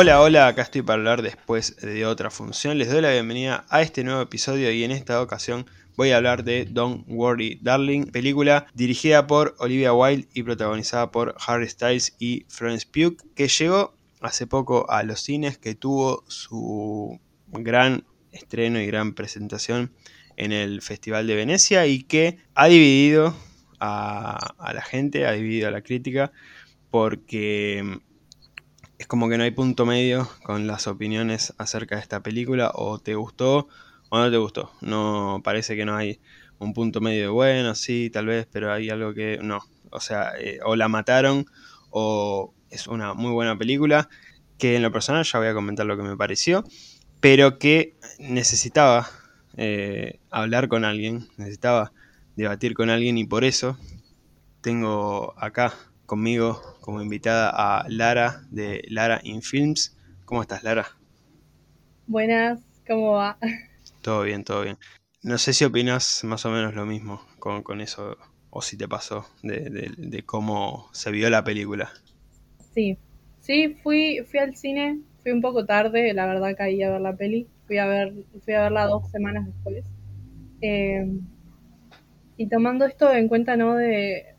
[0.00, 2.78] Hola, hola, acá estoy para hablar después de otra función.
[2.78, 5.66] Les doy la bienvenida a este nuevo episodio y en esta ocasión
[5.96, 11.34] voy a hablar de Don't Worry Darling, película dirigida por Olivia Wilde y protagonizada por
[11.44, 17.18] Harry Styles y Florence Pugh, que llegó hace poco a los cines, que tuvo su
[17.48, 19.90] gran estreno y gran presentación
[20.36, 23.34] en el Festival de Venecia y que ha dividido
[23.80, 26.30] a, a la gente, ha dividido a la crítica,
[26.92, 27.98] porque
[28.98, 32.98] es como que no hay punto medio con las opiniones acerca de esta película, o
[32.98, 33.68] te gustó
[34.10, 34.72] o no te gustó.
[34.80, 36.20] No parece que no hay
[36.58, 39.60] un punto medio de bueno, sí, tal vez, pero hay algo que no.
[39.90, 41.46] O sea, eh, o la mataron
[41.90, 44.08] o es una muy buena película
[44.58, 46.64] que en lo personal ya voy a comentar lo que me pareció,
[47.20, 49.08] pero que necesitaba
[49.56, 51.92] eh, hablar con alguien, necesitaba
[52.36, 53.78] debatir con alguien y por eso
[54.60, 55.72] tengo acá
[56.08, 59.94] conmigo como invitada a Lara de Lara in Films.
[60.24, 60.86] ¿Cómo estás, Lara?
[62.06, 63.36] Buenas, ¿cómo va?
[64.00, 64.78] Todo bien, todo bien.
[65.22, 68.16] No sé si opinas más o menos lo mismo con, eso,
[68.48, 71.90] o si te pasó, de, cómo se vio la película.
[72.72, 72.96] Sí,
[73.40, 77.16] sí, fui, fui al cine, fui un poco tarde, la verdad caí a ver la
[77.16, 79.84] peli, fui a, ver, fui a verla dos semanas después.
[80.62, 81.06] Eh,
[82.38, 83.74] y tomando esto en cuenta, ¿no?
[83.76, 84.37] De,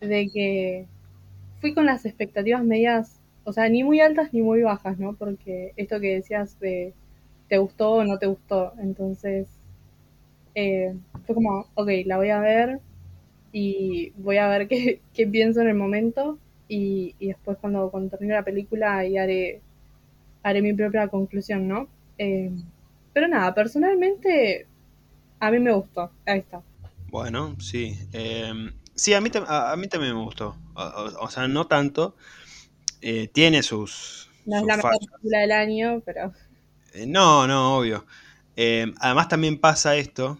[0.00, 0.86] de que
[1.60, 5.14] fui con las expectativas medias, o sea, ni muy altas ni muy bajas, ¿no?
[5.14, 6.94] Porque esto que decías de
[7.48, 9.48] te gustó o no te gustó, entonces
[10.54, 10.94] eh,
[11.26, 12.80] fue como, ok, la voy a ver
[13.52, 16.38] y voy a ver qué, qué pienso en el momento
[16.68, 19.62] y, y, después cuando, cuando termine la película ahí haré,
[20.42, 21.88] haré mi propia conclusión, ¿no?
[22.18, 22.50] Eh,
[23.14, 24.66] pero nada, personalmente
[25.40, 26.62] a mí me gustó, ahí está.
[27.10, 27.96] Bueno, sí.
[28.12, 28.52] Eh,
[28.98, 30.56] Sí, a mí, a, mí también me gustó.
[30.74, 32.16] O, sea, no tanto.
[33.00, 34.28] Eh, tiene sus.
[34.44, 36.32] No es la mejor película del año, pero.
[36.94, 38.04] Eh, no, no, obvio.
[38.56, 40.38] Eh, además, también pasa esto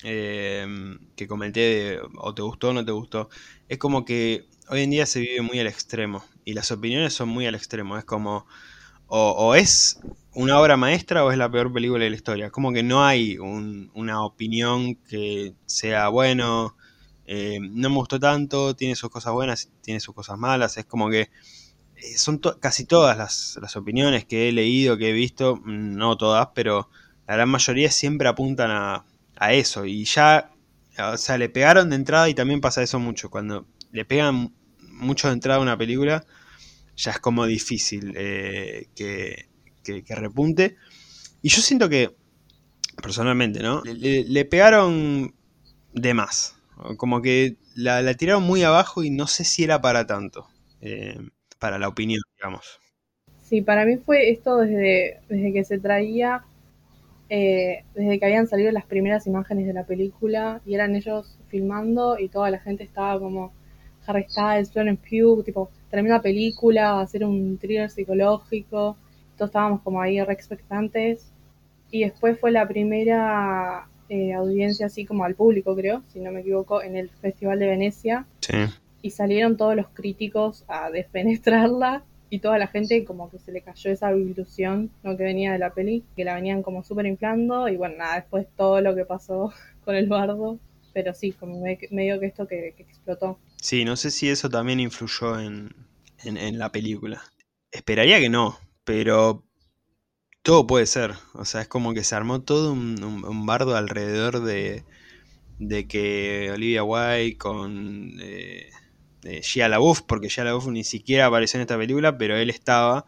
[0.00, 3.28] que comenté de o te gustó o no te gustó.
[3.68, 6.24] Es como que hoy en día se vive muy al extremo.
[6.46, 7.98] Y las opiniones son muy al extremo.
[7.98, 8.46] Es como.
[9.06, 10.00] O, es
[10.32, 12.50] una obra maestra o es la peor película de la historia.
[12.50, 16.77] Como que no hay una opinión que sea bueno
[17.30, 21.10] eh, no me gustó tanto, tiene sus cosas buenas, tiene sus cosas malas, es como
[21.10, 26.48] que eh, son casi todas las, opiniones que he leído, que he visto, no todas,
[26.54, 26.88] pero
[27.26, 29.04] la gran mayoría siempre apuntan a,
[29.52, 30.52] eso y ya,
[30.98, 35.28] o sea, le pegaron de entrada y también pasa eso mucho, cuando le pegan mucho
[35.28, 36.24] de entrada a una película,
[36.96, 39.48] ya es como difícil eh, que,
[40.08, 40.76] repunte.
[41.42, 42.16] Y yo siento que,
[43.02, 43.82] personalmente, ¿no?
[43.84, 45.34] le pegaron
[45.92, 46.57] de más.
[46.96, 50.46] Como que la, tiraron muy abajo y no sé si era para tanto,
[50.80, 51.18] eh,
[51.58, 52.80] para la opinión, digamos.
[53.42, 56.44] Sí, para mí fue esto desde, desde que se traía,
[57.30, 62.18] eh, desde que habían salido las primeras imágenes de la película y eran ellos filmando
[62.18, 63.52] y toda la gente estaba como
[64.06, 68.96] Harry Styles, Florence Pugh, tipo, tremenda película, ser un thriller psicológico,
[69.36, 71.32] todos estábamos como ahí re expectantes
[71.90, 76.40] y después fue la primera eh, audiencia así como al público, creo, si no me
[76.40, 78.26] equivoco, en el Festival de Venecia.
[79.02, 83.62] Y salieron todos los críticos a despenetrarla y toda la gente como que se le
[83.62, 85.16] cayó esa ilusión ¿no?
[85.16, 88.46] que venía de la peli, que la venían como súper inflando y bueno, nada, después
[88.56, 89.52] todo lo que pasó
[89.84, 90.58] con el bardo,
[90.92, 93.38] pero sí, como medio que esto que, explotó.
[93.60, 95.74] Sí, no sé si eso también influyó en,
[96.24, 97.22] en la película.
[97.70, 99.44] Esperaría que no, pero
[100.48, 101.12] todo puede ser.
[101.34, 104.82] O sea, es como que se armó todo un, bardo alrededor de,
[105.58, 108.70] de que Olivia Wilde con eh,
[109.42, 113.04] Shia LaBeouf, porque Shia LaBeouf ni siquiera apareció en esta película, pero él estaba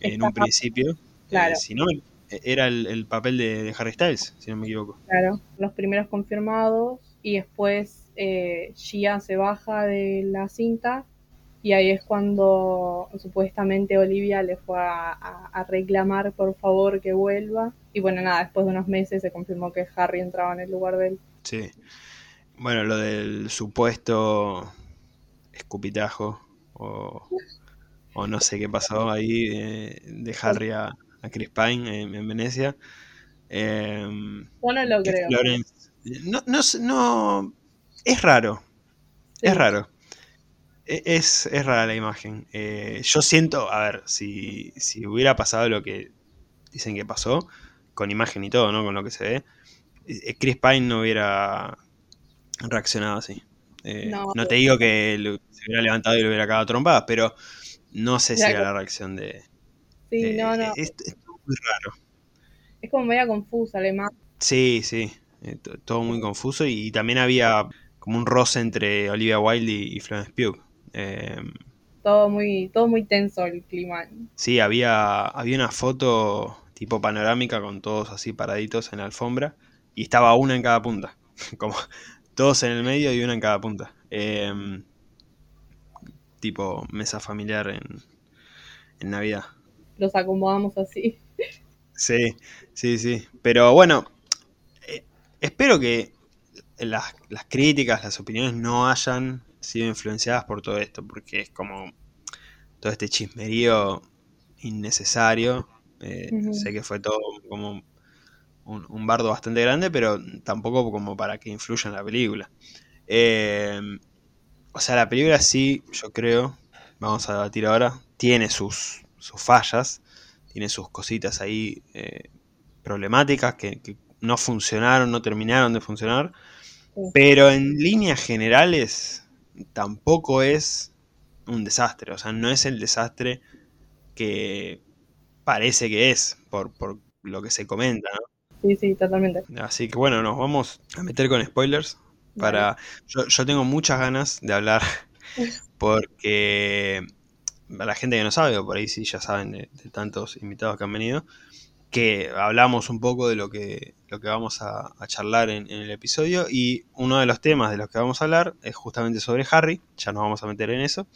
[0.00, 0.92] en un principio.
[0.92, 1.56] Eh, claro.
[1.56, 1.84] si no,
[2.30, 4.98] era el, papel de, Harry Styles, si no me equivoco.
[5.06, 11.04] Claro, los primeros confirmados y después eh, Shia se baja de la cinta
[11.62, 17.74] y ahí es cuando supuestamente Olivia le fue a, reclamar por favor que vuelva.
[17.92, 20.96] Y bueno, nada, después de unos meses se confirmó que Harry entraba en el lugar
[20.96, 21.18] de él.
[21.42, 21.70] Sí.
[22.56, 24.72] Bueno, lo del supuesto
[25.52, 26.40] escupitajo
[26.72, 27.28] o,
[28.26, 30.96] no sé qué pasó ahí de, Harry a,
[31.30, 32.74] Chris Pine en, Venecia.
[33.50, 34.06] Eh,
[34.62, 35.28] no lo creo.
[36.24, 37.52] no, no, no,
[38.04, 38.62] es raro.
[39.42, 39.88] Es raro.
[40.90, 42.48] E, es, rara la imagen.
[42.52, 44.72] Eh, yo siento, a ver, si,
[45.06, 46.10] hubiera pasado lo que
[46.72, 47.46] dicen que pasó,
[47.94, 48.82] con imagen y todo, ¿no?
[48.84, 49.44] Con lo que se ve,
[50.06, 51.78] eh, Chris Pine no hubiera
[52.58, 53.40] reaccionado así.
[53.84, 55.16] Eh, no, te digo que
[55.50, 57.36] se hubiera levantado y lo hubiera cagado trompadas, pero
[57.92, 59.44] no sé si era la reacción de.
[60.10, 60.72] Sí, no, no.
[60.74, 61.16] Es, es
[61.46, 61.96] muy raro.
[62.82, 64.10] Es como media confusa, además.
[64.40, 65.12] Sí, sí.
[65.42, 66.66] eh, to- todo muy confuso.
[66.66, 67.68] Y, también había
[68.00, 70.69] como un roce entre Olivia Wilde y, y Florence Pugh.
[70.92, 71.36] Eh,
[72.02, 74.06] Todo muy, todo muy tenso el clima.
[74.34, 79.56] sí, había, había una foto tipo panorámica con todos así paraditos en la alfombra.
[79.94, 81.16] Y estaba una en cada punta.
[81.58, 81.74] Como
[82.34, 83.94] todos en el medio y una en cada punta.
[84.10, 84.52] Eh,
[86.40, 88.02] tipo mesa familiar en,
[89.00, 89.44] en Navidad.
[89.98, 91.18] Los acomodamos así.
[91.94, 92.36] Sí,
[92.72, 93.26] sí, sí.
[93.42, 94.10] Pero bueno,
[94.88, 95.04] eh,
[95.40, 96.12] espero que
[96.78, 101.92] las, las críticas, las opiniones no hayan sido influenciadas por todo esto, porque es como
[102.80, 104.02] todo este chismerío
[104.58, 105.68] innecesario.
[106.00, 106.30] Eh.
[106.52, 107.18] Sé que fue todo
[107.48, 107.82] como
[108.64, 112.50] un, un bardo bastante grande, pero tampoco como para que influya en la película.
[113.06, 113.80] Eh,
[114.72, 116.56] o sea, la película sí, yo creo,
[116.98, 120.02] vamos a debatir ahora, tiene sus, sus fallas,
[120.52, 122.30] tiene sus cositas ahí eh,
[122.82, 126.32] problemáticas que, que no funcionaron, no terminaron de funcionar,
[126.94, 127.00] Sí.
[127.12, 129.24] pero en líneas generales
[129.72, 130.92] tampoco es
[131.46, 133.40] un desastre, o sea, no es el desastre
[134.14, 134.80] que
[135.44, 138.30] parece que es por, por lo que se comenta, ¿no?
[138.62, 139.42] Sí, sí, totalmente.
[139.58, 141.98] Así que bueno, nos vamos a meter con spoilers.
[142.36, 142.76] Para.
[143.06, 144.82] Yo, yo tengo muchas ganas de hablar.
[145.78, 147.06] Porque.
[147.78, 150.36] A la gente que no sabe, o por ahí sí ya saben de, de tantos
[150.36, 151.24] invitados que han venido.
[151.90, 155.80] Que hablamos un poco de lo que, lo que vamos a, a charlar en, en
[155.80, 156.46] el episodio.
[156.50, 159.80] Y uno de los temas de los que vamos a hablar es justamente sobre Harry.
[159.96, 161.06] Ya nos vamos a meter en eso.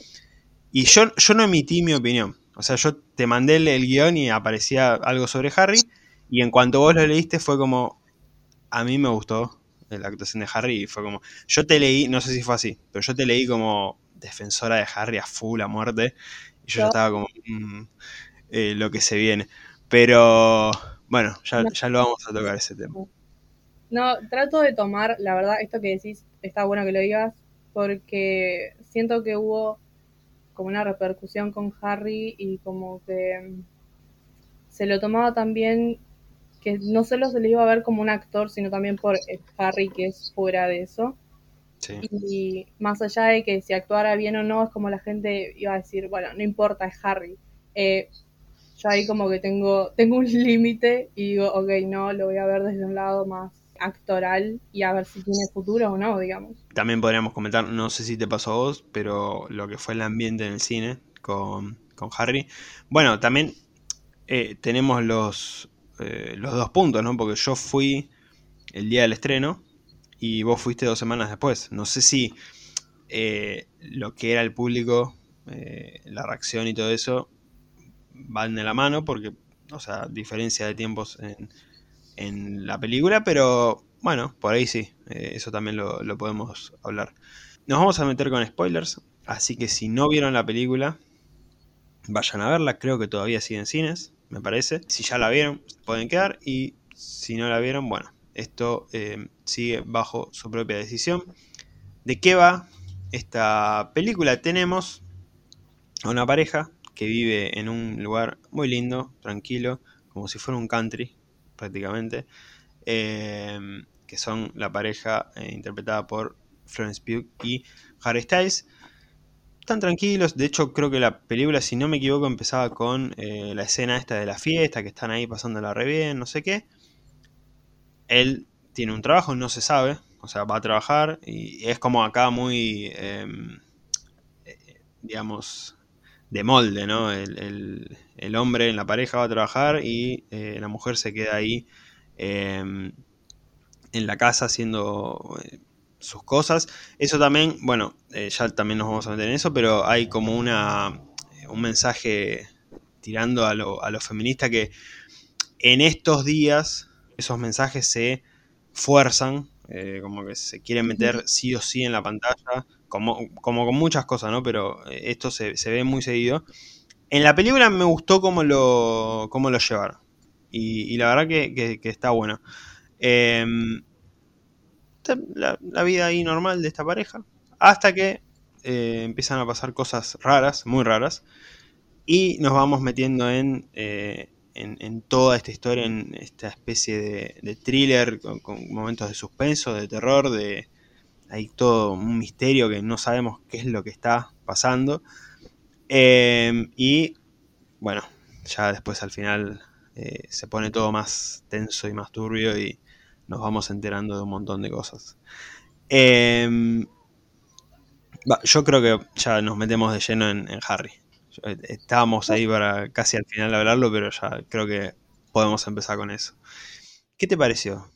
[0.72, 2.36] Y yo, yo no emití mi opinión.
[2.56, 5.80] O sea, yo te mandé el, el guion y aparecía algo sobre Harry.
[6.30, 8.02] Y en cuanto vos lo leíste fue como,
[8.70, 9.60] a mí me gustó
[9.90, 12.78] la actuación de Harry y fue como, yo te leí, no sé si fue así,
[12.90, 16.14] pero yo te leí como defensora de Harry a full, a muerte.
[16.66, 17.82] Y yo ya estaba como, mm,
[18.50, 19.48] eh, lo que se viene.
[19.94, 20.72] Pero
[21.08, 21.70] bueno, ya, No.
[21.72, 22.94] ya lo vamos a tocar ese tema.
[23.90, 27.32] No, trato de tomar, la verdad, esto que decís, está bueno que lo digas,
[27.72, 29.78] porque siento que hubo
[30.52, 33.62] como una repercusión con Harry y como que mm,
[34.68, 36.00] se lo tomaba también
[36.60, 39.38] que no solo se le iba a ver como un actor, sino también por el
[39.58, 41.16] Harry que es fuera de eso.
[41.78, 42.00] Sí.
[42.10, 45.72] Y más allá de que si actuara bien o no, es como la gente iba
[45.72, 47.38] a decir, bueno, no importa, es Harry.
[47.76, 48.08] Eh,
[48.84, 52.44] yo ahí como que tengo, tengo un límite y digo, ok, no, lo voy a
[52.44, 56.52] ver desde un lado más actoral y a ver si tiene futuro o no, digamos.
[56.74, 60.02] También podríamos comentar, no sé si te pasó a vos, pero lo que fue el
[60.02, 62.46] ambiente en el cine con, con Harry.
[62.90, 63.54] Bueno, también
[64.26, 65.70] eh, tenemos los,
[66.00, 67.16] eh, los dos puntos, ¿no?
[67.16, 68.10] Porque yo fui
[68.74, 69.62] el día del estreno
[70.18, 71.72] y vos fuiste dos semanas después.
[71.72, 72.34] No sé si
[73.08, 75.16] eh, lo que era el público,
[76.06, 77.28] la reacción y todo eso
[78.14, 79.32] van de la mano, porque,
[79.70, 81.50] o sea, diferencia de tiempos en,
[82.16, 87.14] en la película, pero bueno, por ahí sí, eh, eso también lo, podemos hablar.
[87.66, 90.98] Nos vamos a meter con spoilers, así que si no vieron la película,
[92.08, 94.82] vayan a verla, creo que todavía sigue en cines, me parece.
[94.88, 99.82] Si ya la vieron, pueden quedar y si no la vieron, bueno, esto eh, sigue
[99.86, 101.24] bajo su propia decisión.
[102.04, 102.68] ¿De qué va
[103.10, 104.42] esta película?
[104.42, 105.02] Tenemos
[106.02, 110.68] a una pareja que vive en un lugar muy lindo, tranquilo, como si fuera un
[110.68, 111.14] country,
[111.56, 112.26] prácticamente,
[112.86, 113.58] eh,
[114.06, 116.36] que son la pareja eh, interpretada por
[116.66, 117.64] Florence Pugh y
[118.02, 118.66] Harry Styles.
[119.60, 123.54] Están tranquilos, de hecho creo que la película, si no me equivoco, empezaba con eh,
[123.54, 126.66] la escena esta de la fiesta, que están ahí pasándola re bien, no sé qué.
[128.08, 132.04] Él tiene un trabajo, no se sabe, o sea, va a trabajar y es como
[132.04, 133.26] acá muy, eh,
[135.00, 135.76] digamos,
[136.30, 137.12] de molde, ¿no?
[137.12, 141.12] El, el, el, hombre en la pareja va a trabajar y eh, la mujer se
[141.14, 141.66] queda ahí
[142.16, 142.92] eh,
[143.92, 145.60] en la casa haciendo eh,
[145.98, 146.68] sus cosas.
[146.98, 150.36] Eso también, bueno, eh, ya también nos vamos a meter en eso, pero hay como
[150.36, 151.00] una
[151.48, 152.48] un mensaje
[153.00, 154.70] tirando a lo, a lo feminista que
[155.58, 156.88] en estos días
[157.18, 158.22] esos mensajes se
[158.72, 159.50] fuerzan,
[160.02, 164.04] como que se quieren meter sí o sí en la pantalla, como, como con muchas
[164.04, 164.44] cosas, ¿no?
[164.44, 166.44] Pero eh, esto se, se, ve muy seguido.
[167.10, 169.98] En la película me gustó cómo lo, cómo lo llevaron.
[170.52, 172.40] Y, y la verdad que, que, está bueno.
[173.00, 173.44] Eh,
[175.34, 177.24] la, vida ahí normal de esta pareja.
[177.58, 178.22] Hasta que
[178.62, 181.24] eh, empiezan a pasar cosas raras, muy raras.
[182.06, 187.56] Y nos vamos metiendo en, eh, en, toda esta historia, en esta especie de, de
[187.56, 188.40] thriller con,
[188.72, 190.68] momentos de suspenso, de terror, de
[191.34, 195.02] hay todo un misterio que no sabemos qué es lo que está pasando.
[195.88, 197.16] Eh, y
[197.80, 198.02] bueno,
[198.44, 199.60] ya después al final
[199.96, 202.78] eh, se pone todo más tenso y más turbio y
[203.26, 205.18] nos vamos enterando de un montón de cosas.
[205.88, 206.86] Em,
[208.44, 210.92] yo creo que ya nos metemos de lleno en, Harry.
[211.42, 214.94] Eh, estábamos ahí para casi al final hablarlo, pero ya creo que
[215.32, 216.36] podemos empezar con eso.
[217.18, 217.90] ¿Qué te pareció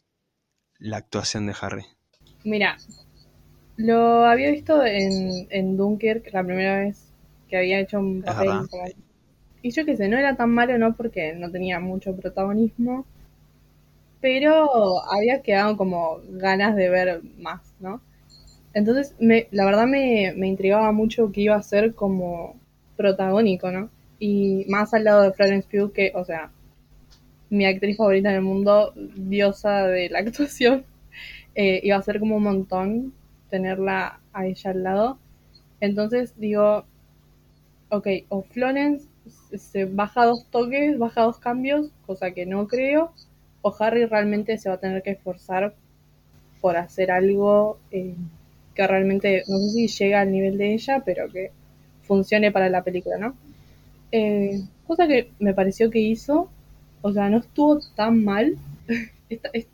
[0.81, 1.87] la actuación de Harry?
[2.43, 2.77] Mira,
[3.79, 7.13] lo había visto en, en Dunkirk la primera vez
[7.49, 8.61] que había hecho un papel.
[9.63, 10.95] Y yo qué sé, no era tan malo, ¿no?
[10.97, 13.07] Porque no tenía mucho protagonismo.
[14.21, 14.69] Pero
[15.09, 18.01] había quedado como ganas de ver más, ¿no?
[18.75, 22.57] Entonces, me, la verdad me, me intrigaba mucho que iba a ser como
[22.97, 23.91] protagónico, ¿no?
[24.19, 26.51] Y más al lado de Florence Pugh, que, o sea,
[27.49, 30.85] mi actriz favorita en el mundo, diosa de la actuación,
[31.55, 33.13] eh, iba a ser como un montón
[33.51, 35.19] tenerla a ella al lado.
[35.81, 36.85] Entonces digo,
[37.91, 39.07] ok, o Florence
[39.57, 43.13] se baja dos toques, baja dos cambios, cosa que no creo,
[43.63, 45.75] o Harry realmente se va a tener que esforzar
[46.61, 48.15] por hacer algo eh,
[48.75, 51.51] que realmente, no sé si llega al nivel de ella, pero que
[52.03, 53.35] funcione para la película, ¿no?
[54.13, 56.49] Eh, cosa que me pareció que hizo,
[57.03, 58.57] o sea, no estuvo tan mal,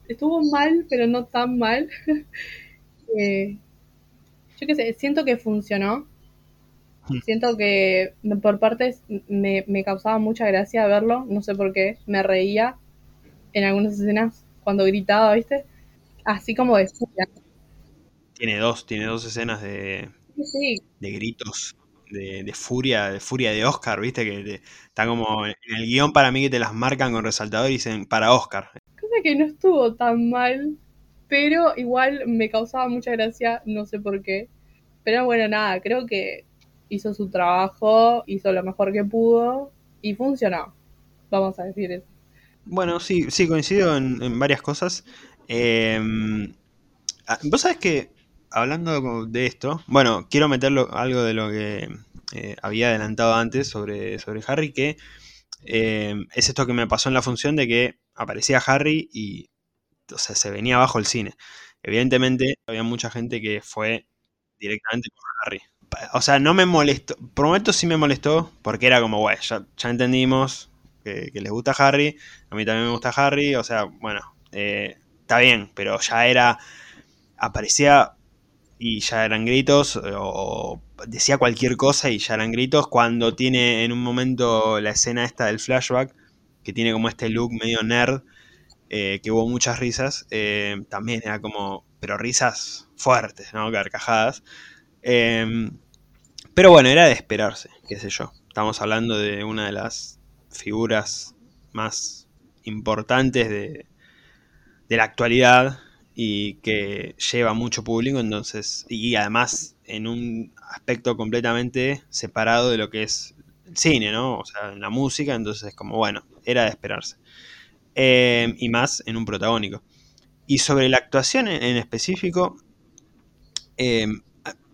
[0.08, 1.88] estuvo mal, pero no tan mal.
[3.16, 3.58] Eh,
[4.64, 6.06] yo qué sé, siento que funcionó.
[7.08, 7.20] Hmm.
[7.24, 12.76] Siento que por partes me, causaba mucha gracia verlo, no sé por qué, me reía
[13.52, 15.66] en algunas escenas cuando gritaba, ¿viste?
[16.24, 17.28] Así como de furia.
[18.32, 20.08] Tiene dos, tiene dos escenas de,
[21.00, 21.76] de gritos,
[22.10, 24.24] de, furia, de furia de Oscar, ¿viste?
[24.24, 27.74] Que está como en el guion para mí que te las marcan con resaltador y
[27.74, 28.70] dicen para Oscar.
[28.98, 30.78] Cosa que no estuvo tan mal
[31.28, 34.48] pero igual me causaba mucha gracia, no sé por qué.
[35.04, 36.46] Pero bueno, nada, creo que
[36.88, 40.74] hizo su trabajo, hizo lo mejor que pudo y funcionó.
[41.30, 42.06] Vamos a decir eso.
[42.64, 45.04] Bueno, sí, sí, coincido en, varias cosas.
[45.48, 46.54] Em,
[47.26, 48.10] ah, vos sabés que,
[48.50, 51.88] hablando de esto, bueno, quiero meterlo algo de lo que
[52.32, 54.96] eh, había adelantado antes sobre, sobre Harry, que
[55.64, 59.50] em, es esto que me pasó en la función de que aparecía Harry y
[60.12, 61.34] o sea, se venía abajo el cine.
[61.82, 64.06] Evidentemente, había mucha gente que fue
[64.68, 65.62] directamente por Harry.
[66.12, 67.16] O sea, no me molestó.
[67.34, 70.70] Prometo sí me molestó, porque era como, bueno, ya, entendimos
[71.04, 72.16] que, les gusta Harry.
[72.50, 73.54] A mí también me gusta Harry.
[73.54, 74.20] O sea, bueno,
[74.52, 76.58] eh, está bien, pero ya era.
[77.36, 78.12] Aparecía
[78.78, 82.88] y ya eran gritos, o decía cualquier cosa y ya eran gritos.
[82.88, 86.14] Cuando tiene en un momento la escena esta del flashback,
[86.62, 88.22] que tiene como este look medio nerd
[88.90, 93.70] eh, que hubo muchas risas, eh, también era como, pero risas fuertes, ¿no?
[93.72, 94.42] Carcajadas.
[95.02, 95.78] Em,
[96.54, 98.32] pero bueno, era de esperarse, qué sé yo.
[98.48, 100.20] Estamos hablando de una de las
[100.50, 101.34] figuras
[101.72, 102.28] más
[102.62, 103.86] importantes de,
[104.88, 105.80] de la actualidad
[106.14, 112.90] y que lleva mucho público, entonces, y además en un aspecto completamente separado de lo
[112.90, 113.34] que es
[113.66, 114.38] el cine, ¿no?
[114.38, 117.16] O sea, en la música, entonces como, bueno, era de esperarse.
[117.94, 119.82] Em, y más en un protagónico.
[120.46, 122.56] Y sobre la actuación en, específico,
[123.76, 124.22] em,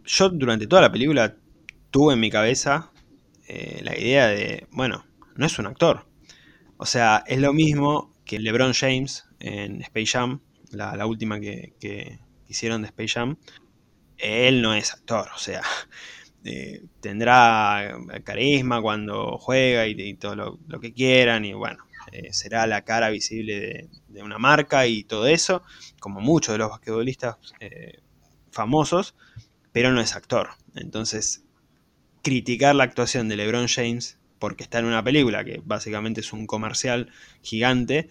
[0.04, 1.36] yo durante toda la película
[1.90, 2.90] tuve en mi cabeza
[3.48, 5.04] eh, la idea de, bueno,
[5.36, 6.06] no es un actor.
[6.76, 10.40] O sea, es lo mismo que LeBron James en Space Jam,
[10.70, 13.36] la, última que, hicieron de Space Jam.
[14.18, 15.62] Él no es actor, o sea,
[16.44, 20.36] eh, tendrá carisma cuando juega y, todo
[20.68, 25.26] lo, que quieran y bueno, eh, será la cara visible de, una marca y todo
[25.26, 25.62] eso,
[26.00, 27.36] como muchos de los basquetbolistas
[28.50, 29.14] famosos,
[29.72, 30.50] pero no es actor.
[30.74, 31.44] Entonces,
[32.22, 36.46] criticar la actuación de LeBron James porque está en una película que básicamente es un
[36.46, 38.08] comercial gigante,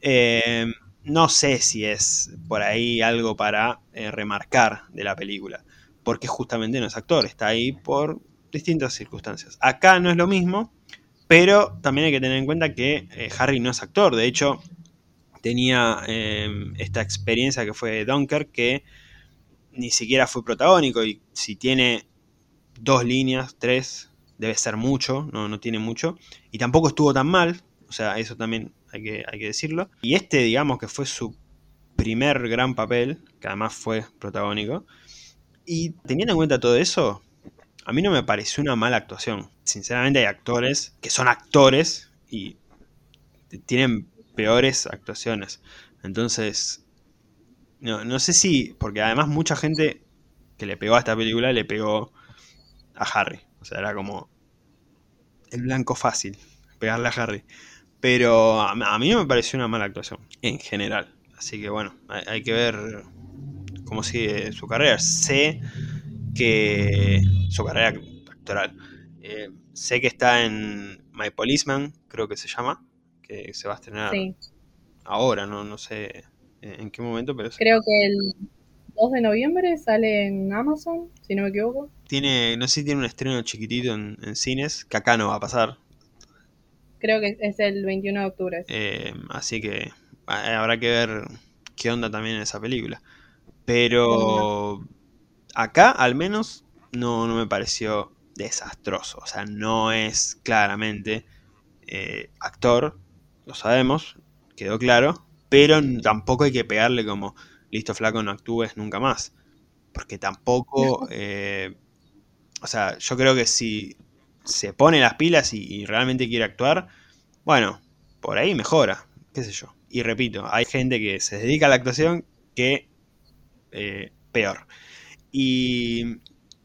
[0.00, 0.66] eh,
[1.04, 5.64] no sé si es por ahí algo para remarcar de la película,
[6.02, 8.20] porque justamente no es actor, está ahí por
[8.50, 9.58] distintas circunstancias.
[9.60, 10.72] Acá no es lo mismo,
[11.28, 14.16] pero también hay que tener en cuenta que eh, Harry no es actor.
[14.16, 14.62] De hecho,
[15.42, 16.02] tenía
[16.78, 18.84] esta experiencia que fue Dunker que
[19.78, 21.02] ni siquiera fue protagónico.
[21.04, 22.06] Y si tiene
[22.78, 26.18] dos líneas, tres, debe ser mucho, no, no tiene mucho.
[26.50, 27.62] Y tampoco estuvo tan mal.
[27.88, 29.88] O sea, eso también hay que, hay que decirlo.
[30.02, 31.34] Y este, digamos que fue su
[31.96, 34.84] primer gran papel, que además fue protagónico.
[35.64, 37.22] Y teniendo en cuenta todo eso,
[37.84, 39.50] a mí no me pareció una mala actuación.
[39.64, 42.56] Sinceramente hay actores que son actores y
[43.66, 45.62] tienen peores actuaciones.
[46.02, 46.84] Entonces,
[47.80, 50.02] no, sé si, porque además mucha gente
[50.56, 52.12] que le pegó a esta película le pegó
[52.94, 53.40] a Harry.
[53.60, 54.28] O sea, era como
[55.50, 56.36] el blanco fácil,
[56.78, 57.44] pegarle a Harry.
[58.00, 61.14] Pero a, a mí no me pareció una mala actuación, en general.
[61.36, 63.04] Así que bueno, hay, hay que ver
[63.84, 64.98] cómo sigue su carrera.
[64.98, 65.60] Sé
[66.34, 67.20] que
[67.50, 68.76] su carrera actoral.
[69.20, 72.84] Eh, sé que está en My Policeman, creo que se llama,
[73.22, 74.34] que se va a estrenar Sí,
[75.04, 76.24] ahora, no, no sé
[76.62, 78.34] en qué momento, pero creo que el
[78.94, 81.90] 2 de noviembre sale en Amazon, si no me equivoco.
[82.08, 85.36] tiene, no sé si tiene un estreno chiquitito en, en cines, que acá no va
[85.36, 85.78] a pasar.
[86.98, 88.64] Creo que es el 21 de octubre.
[88.68, 89.90] Eh, así que
[90.26, 91.22] habrá que ver
[91.76, 93.00] qué onda también en esa película.
[93.64, 94.84] Pero
[95.54, 99.18] acá al menos no, no me pareció desastroso.
[99.22, 101.24] O sea, no es claramente
[101.86, 102.98] eh, actor,
[103.46, 104.16] lo sabemos,
[104.56, 105.24] quedó claro.
[105.48, 107.34] Pero tampoco hay que pegarle como,
[107.70, 109.34] listo flaco, no actúes nunca más.
[109.92, 111.08] Porque tampoco...
[111.10, 111.76] eh,
[112.60, 113.96] o sea, yo creo que si
[114.44, 116.88] se pone las pilas y, y realmente quiere actuar,
[117.44, 117.80] bueno,
[118.20, 119.74] por ahí mejora, qué sé yo.
[119.90, 122.24] Y repito, hay gente que se dedica a la actuación
[122.54, 122.88] que
[123.72, 124.66] eh, peor.
[125.32, 126.18] Y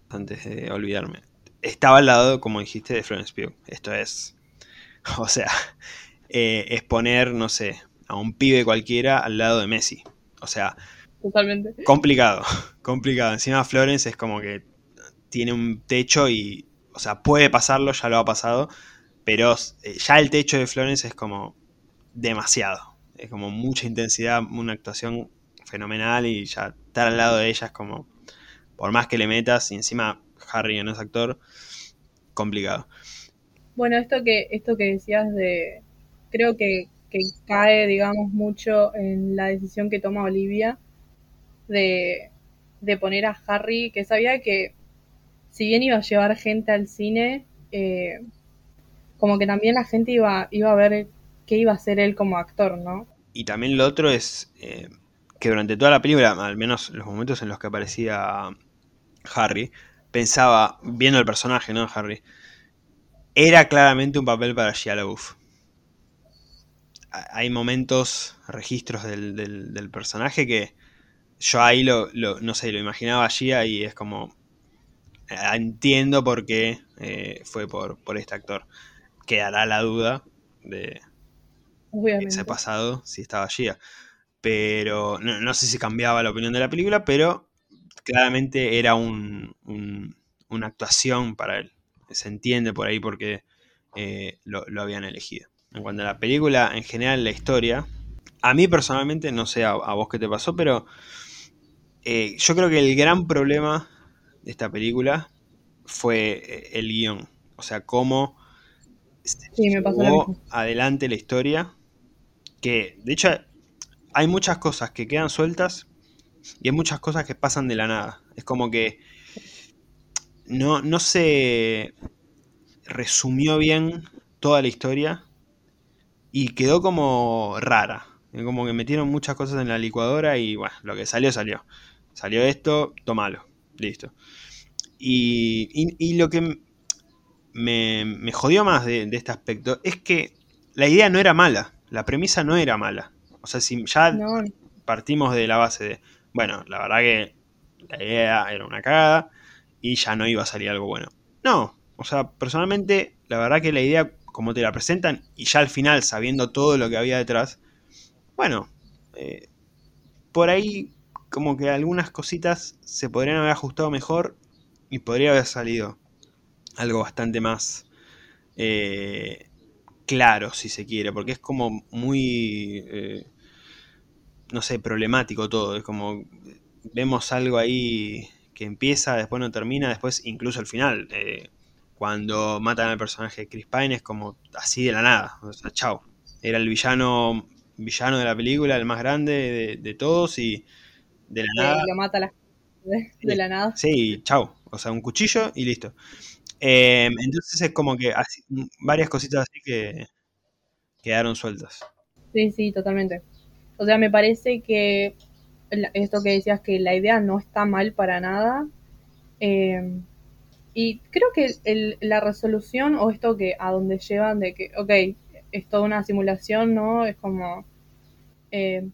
[0.09, 1.21] antes de olvidarme,
[1.61, 3.53] estaba al lado, como dijiste, de Florence Pugh.
[3.67, 4.35] Esto es,
[5.17, 5.49] o sea,
[6.29, 7.81] eh, es poner, no sé,
[8.13, 10.03] a un pibe cualquiera al lado de Messi.
[10.41, 10.75] O sea,
[11.21, 11.83] Totalmente.
[11.83, 12.43] complicado,
[12.81, 13.33] complicado.
[13.33, 14.63] Encima Florence es como que
[15.29, 18.69] tiene un techo y, o sea, puede pasarlo, ya lo ha pasado,
[19.23, 21.55] pero eh, ya el techo de Florence es como
[22.13, 22.95] demasiado.
[23.17, 25.29] Es como mucha intensidad, una actuación
[25.65, 28.07] fenomenal y ya estar al lado de ella es como,
[28.75, 30.21] por más que le metas, y encima
[30.51, 31.39] Harry no es actor,
[32.33, 32.87] complicado.
[33.75, 35.81] Bueno, esto que, esto que decías de,
[36.29, 40.79] creo que, que cae, digamos, mucho en la decisión que toma Olivia
[41.67, 42.31] de,
[42.81, 44.73] de poner a Harry, que sabía que
[45.51, 48.19] si bien iba a llevar gente al cine, eh,
[49.19, 51.07] como que también la gente iba, iba a ver
[51.45, 53.05] qué iba a hacer él como actor, ¿no?
[53.31, 54.89] Y también lo otro es eh,
[55.39, 58.49] que durante toda la película, al menos los momentos en los que aparecía
[59.35, 59.71] Harry,
[60.09, 61.87] pensaba, viendo el personaje, ¿no?
[61.93, 62.23] Harry,
[63.35, 65.35] era claramente un papel para Shia LaBeouf.
[67.13, 70.75] Ha- Hay momentos, registros del, del- del personaje que
[71.39, 74.35] yo ahí lo, lo- no sé, lo imaginaba a Shia y es como,
[75.29, 78.67] eh, entiendo por qué eh, fue por, por este actor.
[79.27, 80.25] Quedará la duda
[80.63, 81.01] de,
[81.91, 82.29] Obviamente.
[82.29, 83.79] ese pasado si estaba Gia.
[84.41, 87.49] Pero no, no sé si cambiaba la opinión de la película, pero
[88.05, 90.17] claramente era un, un-
[90.49, 91.73] una actuación para él.
[92.11, 93.43] Se entiende por ahí porque
[93.95, 95.49] eh, lo, lo habían elegido.
[95.73, 97.87] En cuanto a la película, en general la historia,
[98.41, 100.85] a mí personalmente, no sé a, a vos qué te pasó, pero
[102.03, 103.89] eh, yo creo que el gran problema
[104.41, 105.29] de esta película
[105.85, 107.29] fue eh, el guion.
[107.55, 108.37] O sea, cómo
[109.23, 110.37] se Sí, me pasó lo llevó mismo.
[110.49, 111.75] adelante la historia.
[112.61, 113.29] Que, de hecho,
[114.13, 115.87] hay muchas cosas que quedan sueltas
[116.61, 118.23] y hay muchas cosas que pasan de la nada.
[118.35, 118.99] Es como que
[120.45, 121.93] no, no se
[122.85, 124.05] resumió bien
[124.39, 125.25] toda la historia
[126.33, 128.07] y quedó como rara.
[128.45, 131.65] Como que metieron muchas cosas en la licuadora y bueno, lo que salió, salió.
[132.13, 133.47] Salió esto, tómalo.
[133.77, 134.13] Listo.
[134.99, 136.59] Y, y- y lo que
[137.53, 140.33] me, me jodió más de, de este aspecto es que
[140.75, 141.73] la idea no era mala.
[141.89, 143.11] La premisa no era mala.
[143.41, 144.41] O sea, si ya No,
[144.85, 146.01] partimos de la base de,
[146.33, 147.35] bueno, la verdad que
[147.89, 149.31] la idea era una cagada
[149.81, 151.09] y ya no iba a salir algo bueno.
[151.43, 155.61] No, o sea, personalmente, la verdad que la idea, como te la presentan, y ya
[155.61, 157.59] al final, sabiendo todo lo que había detrás,
[158.37, 158.69] bueno,
[159.15, 159.49] eh,
[160.31, 160.91] por ahí
[161.29, 164.37] como que algunas cositas se podrían haber ajustado mejor
[164.89, 165.97] y podría haber salido
[166.77, 167.85] algo bastante más
[168.57, 169.49] eh,
[170.07, 172.83] claro, si se quiere, porque es como muy...
[172.87, 173.27] eh,
[174.51, 175.75] no sé, problemático todo.
[175.75, 176.23] Es como
[176.93, 181.07] vemos algo ahí que empieza, después no termina, después incluso al final.
[181.11, 181.49] eh,
[181.95, 185.37] cuando matan al personaje de Chris Pine es como así de la nada.
[185.41, 186.03] O sea, chao.
[186.41, 190.65] Era el villano villano de la película, el más grande de, de todos y
[191.27, 191.83] de la que nada.
[191.87, 192.33] lo mata la
[192.83, 193.75] de, de la nada.
[193.75, 194.55] Sí, chao.
[194.65, 195.95] O sea, un cuchillo y listo.
[196.59, 198.43] Eh, entonces es como que así-
[198.81, 200.07] varias cositas así que
[201.03, 201.81] quedaron sueltas.
[202.33, 203.21] Sí, sí, totalmente.
[203.77, 205.15] O sea, me parece que
[205.93, 208.67] esto que decías que la idea no está mal para nada.
[209.39, 210.01] eh,
[210.73, 215.17] y creo que el- la resolución o esto que a donde llevan de que, ok,
[215.51, 217.05] es toda una simulación, ¿no?
[217.05, 217.65] Es como...
[218.51, 218.89] eh,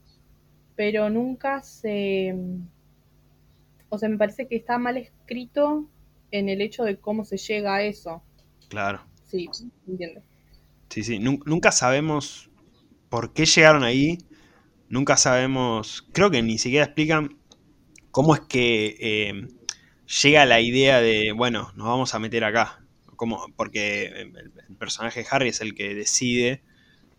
[0.76, 2.36] pero nunca se...
[3.90, 5.90] O sea, me parece que está mal escrito
[6.32, 8.22] en el hecho de cómo se llega a eso.
[8.70, 9.02] Claro.
[9.26, 9.50] Sí,
[9.88, 10.22] entiendo.
[10.90, 11.20] Sí, sí.
[11.20, 12.50] Nunca sabemos
[13.10, 14.18] por qué llegaron ahí.
[14.90, 16.08] Nunca sabemos.
[16.14, 17.38] Creo que ni siquiera explican
[18.12, 19.48] cómo es que eh,
[20.24, 22.84] llega la idea de, bueno, nos vamos a meter acá.
[23.16, 26.64] Como, porque el, personaje Harry es el que decide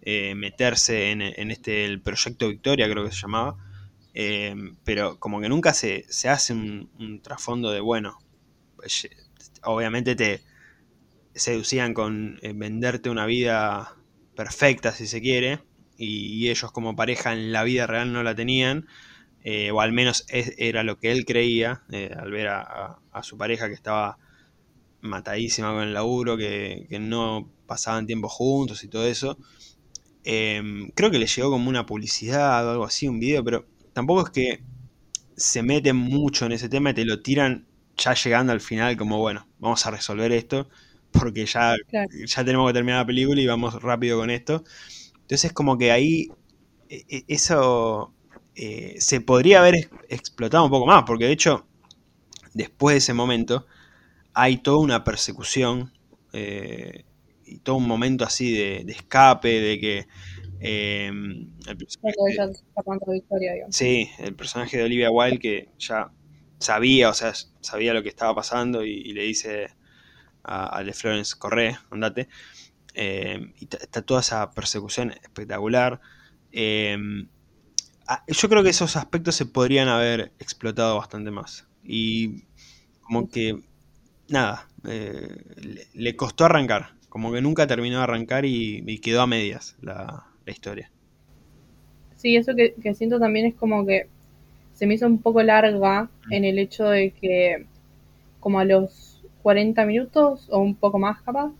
[0.01, 3.57] eh, meterse en, este el proyecto Victoria, creo que se llamaba.
[4.15, 8.19] Eh, pero como que nunca se, hace un, trasfondo de, bueno,
[8.77, 9.09] pues,
[9.63, 10.43] obviamente te
[11.35, 13.97] seducían con eh, venderte una vida
[14.35, 15.61] perfecta, si se quiere,
[15.97, 18.87] y, ellos como pareja en la vida real no la tenían,
[19.73, 21.83] o al menos era lo que él creía
[22.17, 24.19] al ver a, su pareja que estaba
[25.01, 29.39] matadísima con el laburo, que, que no pasaban tiempo juntos y todo eso.
[30.25, 34.27] Em, creo que le llegó como una publicidad o algo así, un video, pero tampoco
[34.27, 34.65] es que
[35.37, 39.19] se meten mucho en ese tema y te lo tiran ya llegando al final como,
[39.19, 40.69] bueno, vamos a resolver esto
[41.11, 41.75] porque ya,
[42.27, 44.65] ya tenemos que terminar la película y vamos rápido con esto.
[45.23, 46.29] Entonces como que ahí
[46.89, 48.13] e, e, eso
[48.63, 51.67] eh, se podría haber explotado un poco más, porque de hecho,
[52.53, 53.67] después de ese momento,
[54.35, 55.95] hay toda una persecución
[56.35, 57.07] eh,
[57.47, 60.07] y todo un momento así de, escape, de que...
[60.61, 62.17] Em, el personaje,
[63.71, 66.13] sí, el personaje de Olivia Wilde que ya
[66.59, 69.69] sabía, o sea, sabía lo que estaba pasando y, le dice
[70.45, 72.29] a, De Florence, corre, andate.
[72.93, 76.03] Em, y está toda esa persecución espectacular.
[76.53, 77.31] Em,
[78.29, 81.67] yo creo que esos aspectos se podrían haber explotado bastante más.
[81.85, 82.45] Y
[83.03, 83.61] como que,
[84.29, 86.91] nada, eh, le, costó arrancar.
[87.09, 90.91] Como que nunca terminó de arrancar y, quedó a medias la, historia.
[92.17, 94.09] Sí, eso que, siento también es como que
[94.75, 97.67] se me hizo un poco larga en el hecho de que
[98.41, 101.53] como a los 40 minutos o un poco más capaz,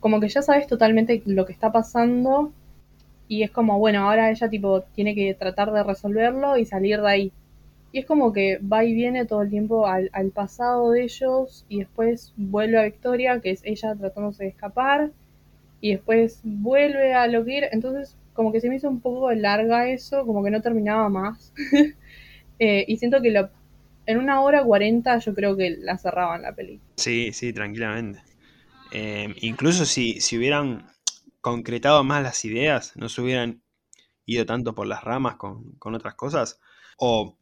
[0.00, 2.52] como que ya sabes totalmente lo que está pasando
[3.32, 7.08] y es como, bueno, ahora ella tipo tiene que tratar de resolverlo y salir de
[7.08, 7.32] ahí.
[7.90, 11.78] Y es como que va y viene todo el tiempo al, pasado de ellos y
[11.78, 15.12] después vuelve a Victoria, que es ella tratándose de escapar,
[15.80, 17.64] y después vuelve a lo que ir.
[17.72, 21.54] Entonces, como que se me hizo un poco larga eso, como que no terminaba más.
[22.58, 23.50] Eh, y siento que lo,
[24.06, 26.92] en una hora cuarenta yo creo que la cerraban la película.
[26.96, 28.20] Sí, sí, tranquilamente.
[28.92, 30.91] Eh, incluso si, si hubieran
[31.42, 33.62] concretado más las ideas, no se hubieran
[34.24, 36.60] ido tanto por las ramas con, con otras cosas,
[36.96, 37.36] o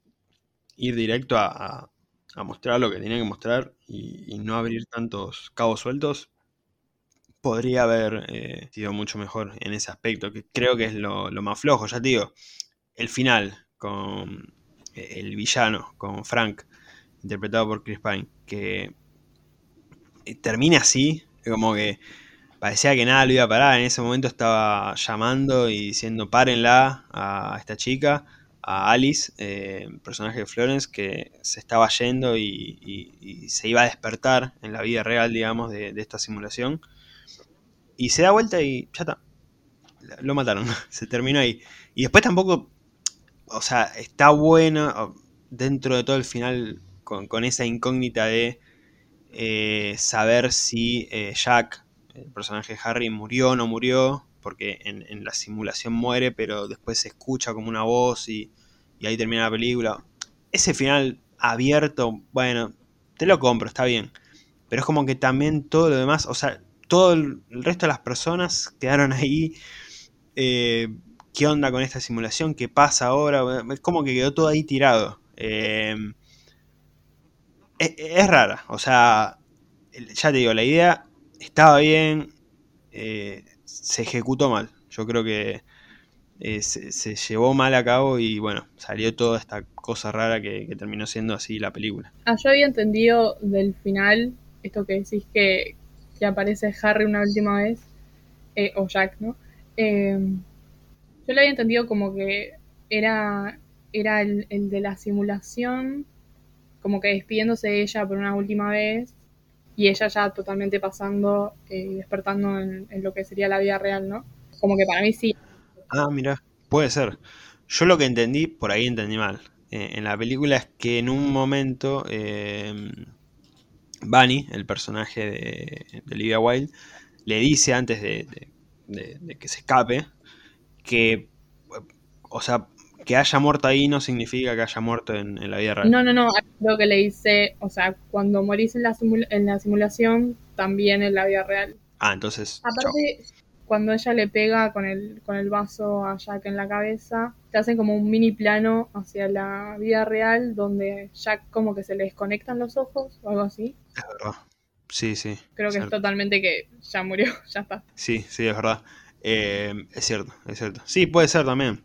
[0.77, 1.91] ir directo a,
[2.45, 6.31] mostrar lo que tenía que mostrar y, no abrir tantos cabos sueltos,
[7.43, 11.61] podría haber eh, sido mucho mejor en ese aspecto, que creo que es lo, más
[11.61, 11.87] flojo.
[11.87, 12.33] Ya te digo,
[12.95, 14.55] el final con
[14.95, 16.63] eh, el villano, con Frank,
[17.23, 18.95] interpretado por Chris Pine, que
[20.25, 21.99] eh, termina así, como que
[22.61, 23.81] parecía que nada lo iba a parar.
[23.81, 28.25] En ese momento estaba llamando y diciendo párenla a esta chica
[28.63, 34.55] a Alice, eh, personaje de Florence, que se estaba yendo y, se iba a despertar
[34.63, 36.81] en la vida real, digamos, de, esta simulación.
[37.97, 39.19] Y se da vuelta y ya está.
[40.21, 41.63] Lo mataron, se terminó ahí.
[41.95, 42.71] Y después tampoco,
[43.47, 45.15] o sea, está bueno
[45.51, 48.61] dentro de todo el final con, esa incógnita de
[49.33, 51.83] eh, saber si eh, Jack,
[52.25, 57.09] el personaje de Harry, murió no murió porque en, la simulación muere, pero después se
[57.09, 58.51] escucha como una voz y,
[59.05, 60.05] ahí termina la película.
[60.53, 62.73] Ese final abierto, bueno,
[63.17, 64.11] te lo compro, está bien.
[64.69, 68.01] Pero es como que también todo lo demás, o sea, todo el, resto de las
[68.01, 69.55] personas quedaron ahí.
[70.37, 70.89] Eh,
[71.35, 72.55] ¿Qué onda con esta simulación?
[72.55, 73.65] ¿Qué pasa ahora?
[73.73, 75.21] Es como que quedó todo ahí tirado.
[75.37, 75.95] Eh,
[77.79, 79.39] es, es, rara, o sea,
[80.15, 81.07] ya te digo, la idea
[81.41, 82.29] estaba bien.
[82.93, 84.69] Eh, se ejecutó mal.
[84.91, 85.63] Yo creo que
[86.39, 91.07] eh, se, llevó mal a cabo y bueno, salió toda esta cosa rara que, terminó
[91.07, 92.13] siendo así la película.
[92.27, 95.77] Ah, yo había entendido del final, esto que decís que,
[96.19, 97.81] que aparece Harry una última vez,
[98.57, 99.37] eh, o Jack, ¿no?
[99.77, 100.43] Em,
[101.27, 102.53] yo lo había entendido como que
[102.91, 103.59] era,
[103.93, 106.05] era el, el de la simulación,
[106.83, 109.15] como que despidiéndose de ella por una última vez
[109.81, 114.11] y ella ya totalmente pasando y eh, despertando en, lo que sería la vida real,
[114.11, 114.27] ¿no?
[114.61, 115.35] Como que para mí sí.
[115.89, 117.19] Ah, mira, puede ser.
[117.67, 119.41] Yo lo que entendí, por ahí entendí mal.
[119.71, 122.75] Eh, en la película es que en un momento eh,
[124.03, 126.71] Bunny, el personaje de, Olivia Wilde,
[127.25, 128.27] le dice antes de,
[129.39, 130.05] que se escape
[130.85, 131.31] que,
[132.29, 132.69] o sea,
[133.05, 135.91] que haya muerto ahí no significa que haya muerto en, la vida real.
[135.91, 136.31] No, no, no.
[136.61, 141.15] Lo que le dice, o sea, cuando morís en la, en la simulación, también en
[141.15, 141.77] la vida real.
[141.99, 142.63] Ah, entonces.
[142.65, 143.25] Aparte,
[143.67, 147.59] cuando ella le pega con el, con el vaso a Jack en la cabeza, te
[147.59, 152.05] hacen como un mini plano hacia la vida real donde Jack como que se le
[152.05, 153.77] desconectan los ojos o algo así.
[153.97, 154.41] Es verdad.
[154.89, 155.39] Sí, sí.
[155.55, 157.85] Creo que es totalmente que ya murió, ya está.
[157.95, 158.83] Sí, sí, es verdad.
[159.23, 160.81] Eh, es cierto, es cierto.
[160.85, 161.85] Sí, puede ser también.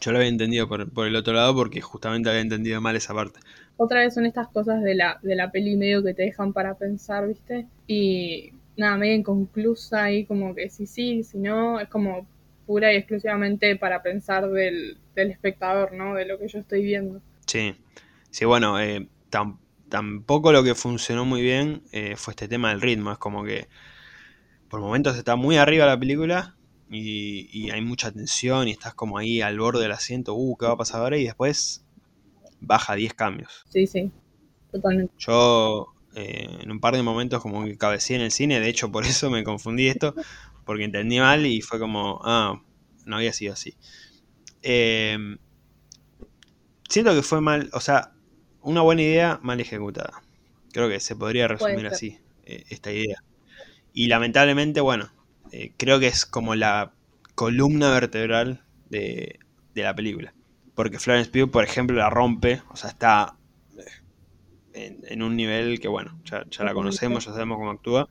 [0.00, 3.14] Yo lo había entendido por, por, el otro lado porque justamente había entendido mal esa
[3.14, 3.40] parte.
[3.76, 6.74] Otra vez son estas cosas de la, de la peli medio que te dejan para
[6.74, 7.66] pensar, ¿viste?
[7.86, 12.26] Y nada, medio inconclusa y como que si sí, si no, es como
[12.66, 16.14] pura y exclusivamente para pensar del, del espectador, ¿no?
[16.14, 17.20] De lo que yo estoy viendo.
[17.46, 17.74] Sí,
[18.30, 19.06] sí, bueno, eh,
[19.88, 23.68] tampoco lo que funcionó muy bien eh, fue este tema del ritmo, es como que
[24.68, 26.54] por momentos está muy arriba la película
[26.90, 30.72] y, hay mucha tensión y estás como ahí al borde del asiento, uh, ¿qué va
[30.72, 31.16] a pasar ahora?
[31.16, 31.84] Y después
[32.60, 33.64] baja 10 cambios.
[33.68, 34.10] Sí, sí,
[34.72, 35.12] totalmente.
[35.18, 38.90] Yo eh, en un par de momentos como que cabeceé en el cine, de hecho
[38.90, 40.14] por eso me confundí esto,
[40.64, 42.60] porque entendí mal y fue como, ah,
[43.06, 43.76] no había sido así.
[44.62, 45.38] Em,
[46.88, 48.12] siento que fue mal, o sea,
[48.62, 50.22] una buena idea mal ejecutada.
[50.72, 53.22] Creo que se podría resumir así, eh, esta idea.
[53.92, 55.10] Y lamentablemente, bueno,
[55.52, 56.92] eh, creo que es como la
[57.34, 59.38] columna vertebral de,
[59.74, 60.34] la película.
[60.74, 63.36] Porque Florence Pugh, por ejemplo, la rompe, o sea, está
[64.74, 68.08] eh, en, un nivel que, bueno, ya, la conocemos, ya sabemos cómo actúa,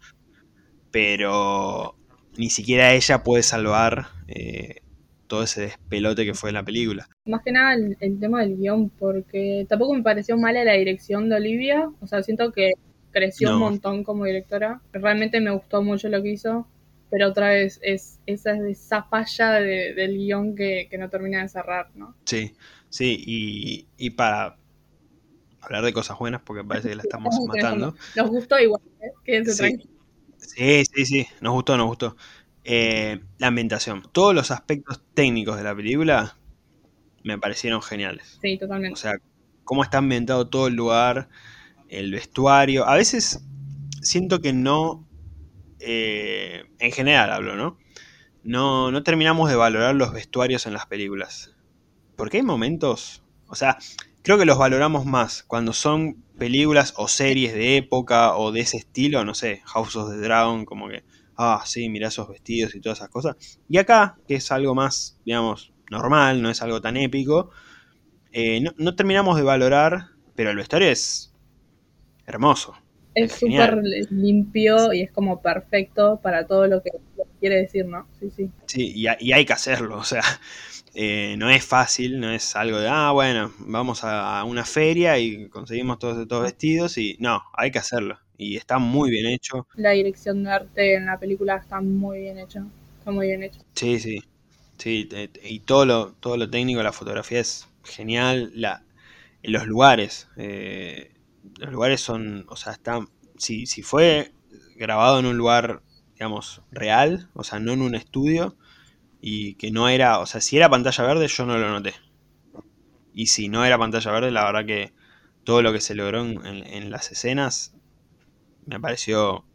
[0.92, 1.96] pero
[2.38, 4.82] ni siquiera ella puede salvar eh,
[5.28, 7.08] todo ese despelote que fue en la película.
[7.26, 11.30] Más que nada el, el, tema del guion, porque tampoco me pareció mala la dirección
[11.30, 12.72] de Olivia, o sea, siento que
[13.12, 16.68] creció un montón como directora, realmente me gustó mucho lo que hizo,
[17.10, 22.16] pero otra vez es esa, esa falla del guion que, no termina de cerrar, ¿no?
[22.26, 22.56] Sí,
[22.90, 24.58] sí, y, y para
[25.62, 27.96] hablar de cosas buenas, porque parece que la estamos matando.
[28.16, 29.12] Nos gustó igual, ¿eh?
[29.24, 29.58] quédense sí.
[29.58, 29.96] tranquilos.
[30.38, 32.16] Sí, sí, sí, nos gustó, nos gustó.
[32.64, 36.38] Eh, la ambientación, todos los aspectos técnicos de la película
[37.24, 38.40] me parecieron geniales.
[38.42, 38.94] Sí, totalmente.
[38.94, 39.16] O sea,
[39.64, 41.30] cómo está ambientado todo el lugar,
[41.90, 42.88] el vestuario.
[42.88, 43.44] A veces
[44.02, 45.06] siento que no
[45.80, 47.78] eh, en general hablo, ¿no?
[48.44, 48.92] ¿no?
[48.92, 51.56] No terminamos de valorar los vestuarios en las películas.
[52.16, 53.78] Porque hay momentos, o sea,
[54.24, 58.78] creo que los valoramos más cuando son películas o series de época o de ese
[58.78, 61.04] estilo, no sé, House of the Dragon, como que,
[61.38, 63.60] ah, sí, mira esos vestidos y todas esas cosas.
[63.70, 67.52] Y acá, que es algo más, digamos, normal, no es algo tan épico,
[68.32, 71.34] eh, no, no terminamos de valorar, pero el vestuario es
[72.26, 72.76] hermoso
[73.16, 76.92] es súper limpio y es como perfecto para todo lo que
[77.40, 78.08] quiere decir, ¿no?
[78.20, 78.50] Sí, sí.
[78.66, 80.24] Sí, y, hay que hacerlo, o sea,
[80.94, 85.48] eh, no es fácil, no es algo de, ah, bueno, vamos a, una feria y
[85.50, 88.20] conseguimos todos estos vestidos y no, hay que hacerlo.
[88.38, 89.68] Y está muy bien hecho.
[89.76, 92.64] La dirección de arte en la película está muy bien hecha,
[92.98, 93.60] está muy bien hecho.
[93.76, 94.24] Sí, sí,
[94.78, 95.10] sí,
[95.44, 98.84] y todo lo, todo lo técnico, la fotografía es genial, la,
[99.44, 101.12] los lugares, eh,
[101.58, 104.34] los lugares son, o sea, están, si, si fue
[104.76, 105.84] grabado en un lugar,
[106.14, 108.58] digamos, real, o sea, no en un estudio,
[109.22, 111.94] y que no era, o sea, si era pantalla verde yo no lo noté.
[113.14, 114.94] Y si no era pantalla verde, la verdad que
[115.44, 117.76] todo lo que se logró en, las escenas
[118.66, 119.46] me pareció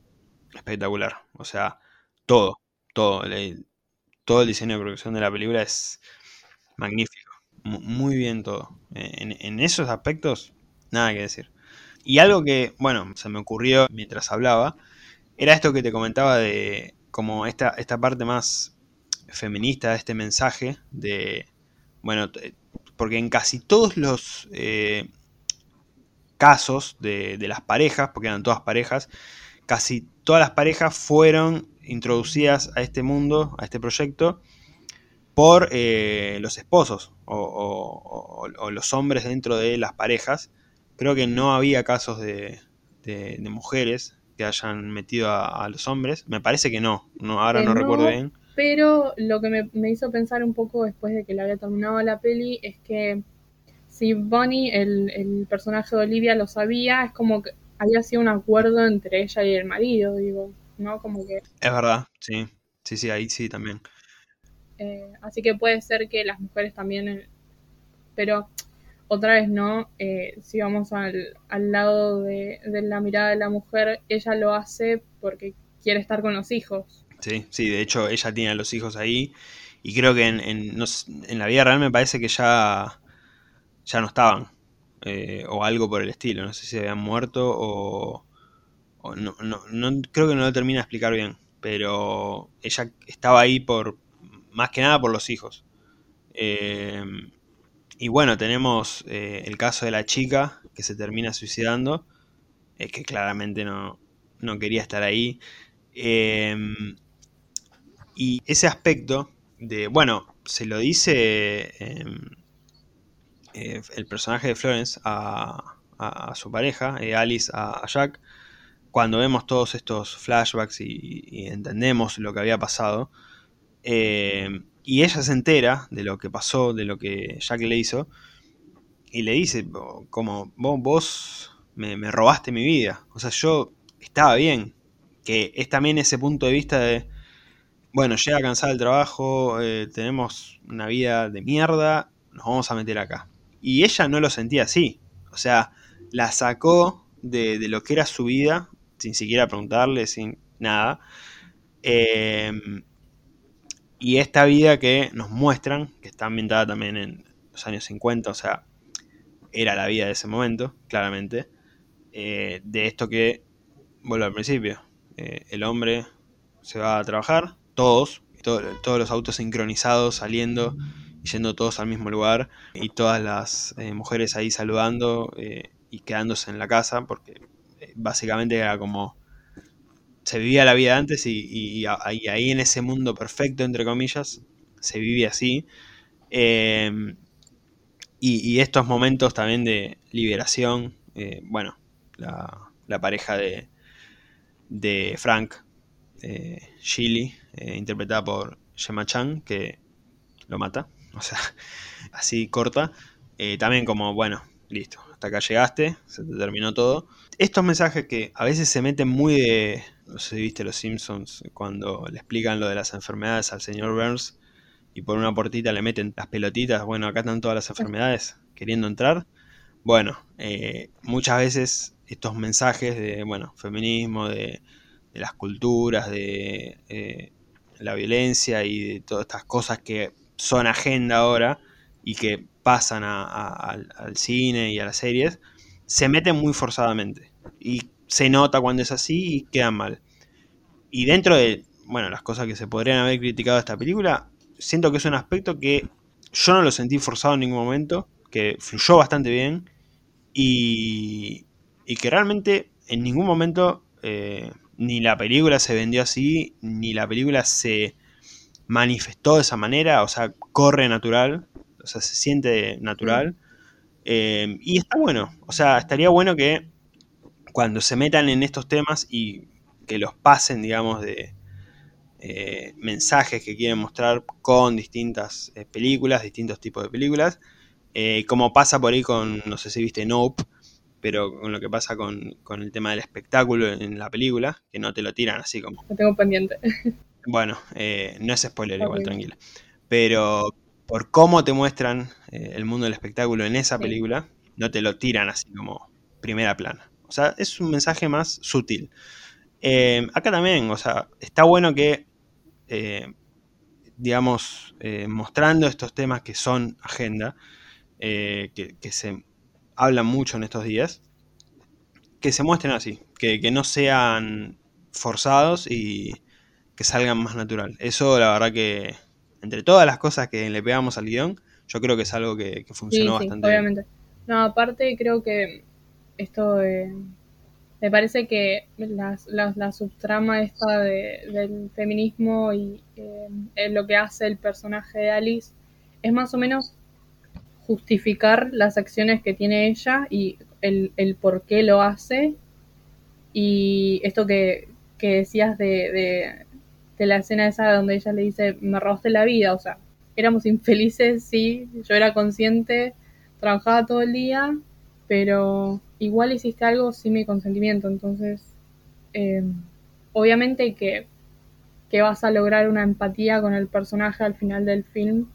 [0.54, 1.22] espectacular.
[1.33, 1.78] O sea,
[2.26, 2.59] todo,
[2.94, 3.22] todo,
[4.24, 6.00] todo el diseño de producción de la película es
[6.76, 7.33] magnífico.
[7.62, 8.78] Muy bien todo.
[8.94, 10.52] en esos aspectos,
[10.90, 11.53] nada que decir.
[12.04, 14.76] Y algo que, bueno, se me ocurrió mientras hablaba,
[15.36, 18.76] era esto que te comentaba de como esta, esta parte más
[19.28, 21.46] feminista de este mensaje, de,
[22.02, 22.30] bueno,
[22.96, 25.08] porque en casi todos los eh,
[26.38, 29.08] casos de, las parejas, porque eran todas parejas,
[29.66, 34.40] casi todas las parejas fueron introducidas a este mundo, a este proyecto,
[35.34, 40.50] por eh, los esposos o, los hombres dentro de las parejas
[40.96, 42.61] Creo que no había casos de,
[43.02, 46.28] de, mujeres que hayan metido a, los hombres.
[46.28, 48.33] Me parece que no, no ahora no, recuerdo bien.
[48.54, 52.20] Pero lo que me, hizo pensar un poco después de que la había terminado la
[52.20, 53.22] peli es que
[53.88, 58.28] si Bonnie, el, el personaje de Olivia, lo sabía, es como que había sido un
[58.28, 61.00] acuerdo entre ella y el marido, digo, ¿no?
[61.00, 61.38] Como que...
[61.38, 62.46] Es verdad, sí,
[62.83, 63.80] sí, sí, ahí sí también.
[64.78, 67.09] Eh, así que puede ser que las mujeres también...
[67.09, 67.28] Eh,
[68.14, 68.48] pero
[69.14, 69.90] otra vez, ¿no?
[69.98, 75.03] Eh, si vamos al, al lado de, la mirada de la mujer, ella lo hace
[75.20, 77.07] porque quiere estar con los hijos.
[77.20, 79.33] Sí, sí, de hecho ella tiene a los hijos ahí
[79.83, 83.00] y creo que en, en, la vida real me parece que ya,
[83.85, 84.48] ya no estaban
[85.03, 88.24] eh, o algo por el estilo, no sé si habían muerto o,
[89.16, 93.61] no, no, no, creo que no lo termina de explicar bien, pero ella estaba ahí
[93.61, 93.96] por,
[94.53, 95.64] más que nada por los hijos.
[96.33, 97.05] Eh,
[97.98, 102.07] y bueno, tenemos eh, el caso de la chica que se termina suicidando,
[102.78, 103.98] es que claramente no,
[104.40, 105.40] no quería estar ahí.
[105.94, 106.96] Em,
[108.16, 112.18] y ese aspecto de, bueno, se lo dice em,
[113.54, 115.70] eh, el personaje de Florence a,
[116.35, 118.20] su pareja, eh, Alice a, Jack,
[118.90, 123.11] cuando vemos todos estos flashbacks y, entendemos lo que había pasado.
[123.83, 128.07] Em, y ella se entera de lo que pasó, de lo que Jack le hizo,
[129.11, 129.66] y le dice,
[130.11, 133.07] como, vos, me, robaste mi vida.
[133.14, 134.75] O sea, yo estaba bien.
[135.25, 137.09] Que es también ese punto de vista de,
[137.94, 142.99] bueno, llega cansado el trabajo, eh, tenemos una vida de mierda, nos vamos a meter
[142.99, 143.29] acá.
[143.62, 145.01] Y ella no lo sentía así.
[145.33, 145.73] O sea,
[146.11, 148.68] la sacó de, lo que era su vida,
[148.99, 151.01] sin siquiera preguntarle, sin nada.
[151.83, 152.83] Em,
[153.98, 158.35] y esta vida que nos muestran, que está ambientada también en los años 50, o
[158.35, 158.64] sea,
[159.52, 161.48] era la vida de ese momento, claramente,
[162.12, 163.44] eh, de esto que
[164.02, 164.83] vuelvo al principio.
[165.16, 166.07] Eh, el hombre
[166.62, 170.76] se va a trabajar, todos, todos los autos sincronizados saliendo
[171.22, 175.33] y yendo todos al mismo lugar y todas las eh, mujeres ahí saludando
[175.88, 177.40] y quedándose en la casa porque
[177.94, 179.16] básicamente era como
[180.24, 184.42] se vivía la vida antes y, ahí en ese mundo perfecto entre comillas
[184.80, 185.66] se vivía así
[186.30, 187.16] em,
[188.20, 190.94] y, estos momentos también de liberación
[191.44, 191.76] bueno
[192.87, 193.68] la pareja de,
[194.68, 195.54] de Frank
[196.22, 199.78] eh, eh, interpretada por Gemma Chan, que
[200.48, 201.38] lo mata, o sea,
[202.12, 202.92] así corta.
[203.38, 207.08] Eh, también como, bueno, listo, hasta acá llegaste, se te terminó todo.
[207.38, 211.42] Estos mensajes que a veces se meten muy de, no sé si viste los Simpsons,
[211.53, 214.38] cuando le explican lo de las enfermedades al señor Burns
[214.94, 218.87] y por una portita le meten las pelotitas, bueno, acá están todas las enfermedades queriendo
[218.87, 219.27] entrar.
[219.83, 224.62] Bueno, eh, muchas veces estos mensajes de, bueno, feminismo, de,
[225.12, 227.33] las culturas, de eh,
[227.79, 231.59] la violencia y de todas estas cosas que son agenda ahora
[232.03, 235.38] y que pasan al, cine y a las series,
[235.87, 237.33] se meten muy forzadamente.
[237.59, 240.01] Y se nota cuando es así y quedan mal.
[240.90, 244.90] Y dentro de, bueno, las cosas que se podrían haber criticado de esta película, siento
[244.90, 245.88] que es un aspecto que
[246.33, 249.70] yo no lo sentí forzado en ningún momento, que fluyó bastante bien
[250.33, 251.47] y,
[251.87, 257.09] y que realmente en ningún momento eh, ni la película se vendió así, ni la
[257.09, 257.97] película se
[258.66, 261.47] manifestó de esa manera, o sea, corre natural,
[261.83, 263.37] o sea, se siente natural.
[264.04, 266.68] Eh, y está bueno, o sea, estaría bueno que
[267.52, 269.48] cuando se metan en estos temas y
[269.86, 271.34] que los pasen, digamos, de
[272.18, 277.38] eh, mensajes que quieren mostrar con distintas películas, distintos tipos de películas,
[278.26, 280.42] como pasa por ahí con, no sé si viste Nope,
[281.00, 284.94] pero con lo que pasa con, el tema del espectáculo en la película, que no
[284.94, 285.84] te lo tiran así como...
[285.88, 286.58] Lo tengo pendiente.
[287.26, 289.36] Bueno, eh, no es spoiler igual, tranquila.
[289.88, 290.54] Pero
[290.87, 294.99] por cómo te muestran eh, el mundo del espectáculo en esa película, no te lo
[294.99, 296.90] tiran así como primera plana.
[297.07, 298.90] O sea, es un mensaje más sutil.
[299.61, 302.07] Eh, acá también, o sea, está bueno que,
[303.97, 304.75] digamos,
[305.09, 307.37] mostrando estos temas que son agenda,
[307.99, 309.25] que, que se
[309.77, 311.03] hablan mucho en estos días,
[312.20, 314.59] que se muestren así, que, no sean
[314.92, 316.22] forzados y
[316.76, 317.76] que salgan más natural.
[317.78, 318.97] Eso la verdad que
[319.45, 322.64] entre todas las cosas que le pegamos al guion, yo creo que es algo que,
[322.72, 323.86] funcionó sí, bastante obviamente.
[324.26, 325.62] No, aparte creo que
[326.18, 326.59] esto
[327.84, 335.01] me parece que la, subtrama esta del feminismo y eh, lo que hace el personaje
[335.01, 335.53] de Alice
[336.03, 336.74] es más o menos
[337.66, 342.34] justificar las acciones que tiene ella y el, el por qué lo hace.
[343.34, 344.68] Y esto que,
[344.99, 346.47] decías de, de,
[346.99, 349.78] la escena esa donde ella le dice, me robaste la vida, o sea,
[350.16, 352.95] éramos infelices, sí, yo era consciente,
[353.40, 354.57] trabajaba todo el día,
[355.09, 358.55] pero igual hiciste algo sin mi consentimiento, entonces,
[359.12, 359.55] em,
[360.12, 361.07] obviamente que,
[361.90, 365.26] que vas a lograr una empatía con el personaje al final del film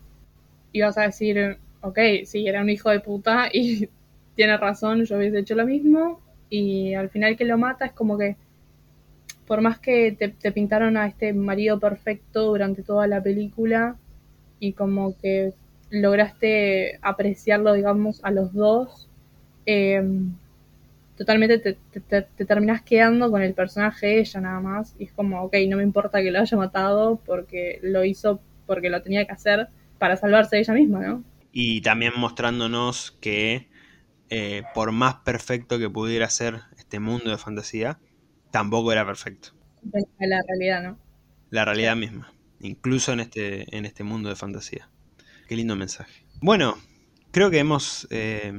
[0.71, 3.89] y vas a decir, ok, sí, era un hijo de puta y
[4.35, 8.17] tiene razón, yo hubiese hecho lo mismo y al final que lo mata es como
[8.17, 8.37] que
[9.49, 13.95] por más que te, pintaron a este marido perfecto durante toda la película
[14.59, 15.53] y como que
[15.89, 19.09] lograste apreciarlo, digamos, a los dos,
[19.65, 20.35] em,
[21.17, 24.93] totalmente te, te, te, terminás quedando con el personaje de ella nada más.
[24.99, 28.91] Y es como, ok, no me importa que lo haya matado porque lo hizo porque
[28.91, 31.23] lo tenía que hacer para salvarse de ella misma, ¿no?
[31.51, 33.67] Y también mostrándonos que
[34.29, 37.97] eh, por más perfecto que pudiera ser este mundo de fantasía,
[38.51, 39.49] tampoco era perfecto.
[40.19, 40.99] La realidad, ¿no?
[41.49, 44.89] La realidad misma, incluso en este, en este mundo de fantasía.
[45.47, 46.25] Qué lindo mensaje.
[46.41, 46.77] Bueno,
[47.31, 48.53] creo que hemos eh,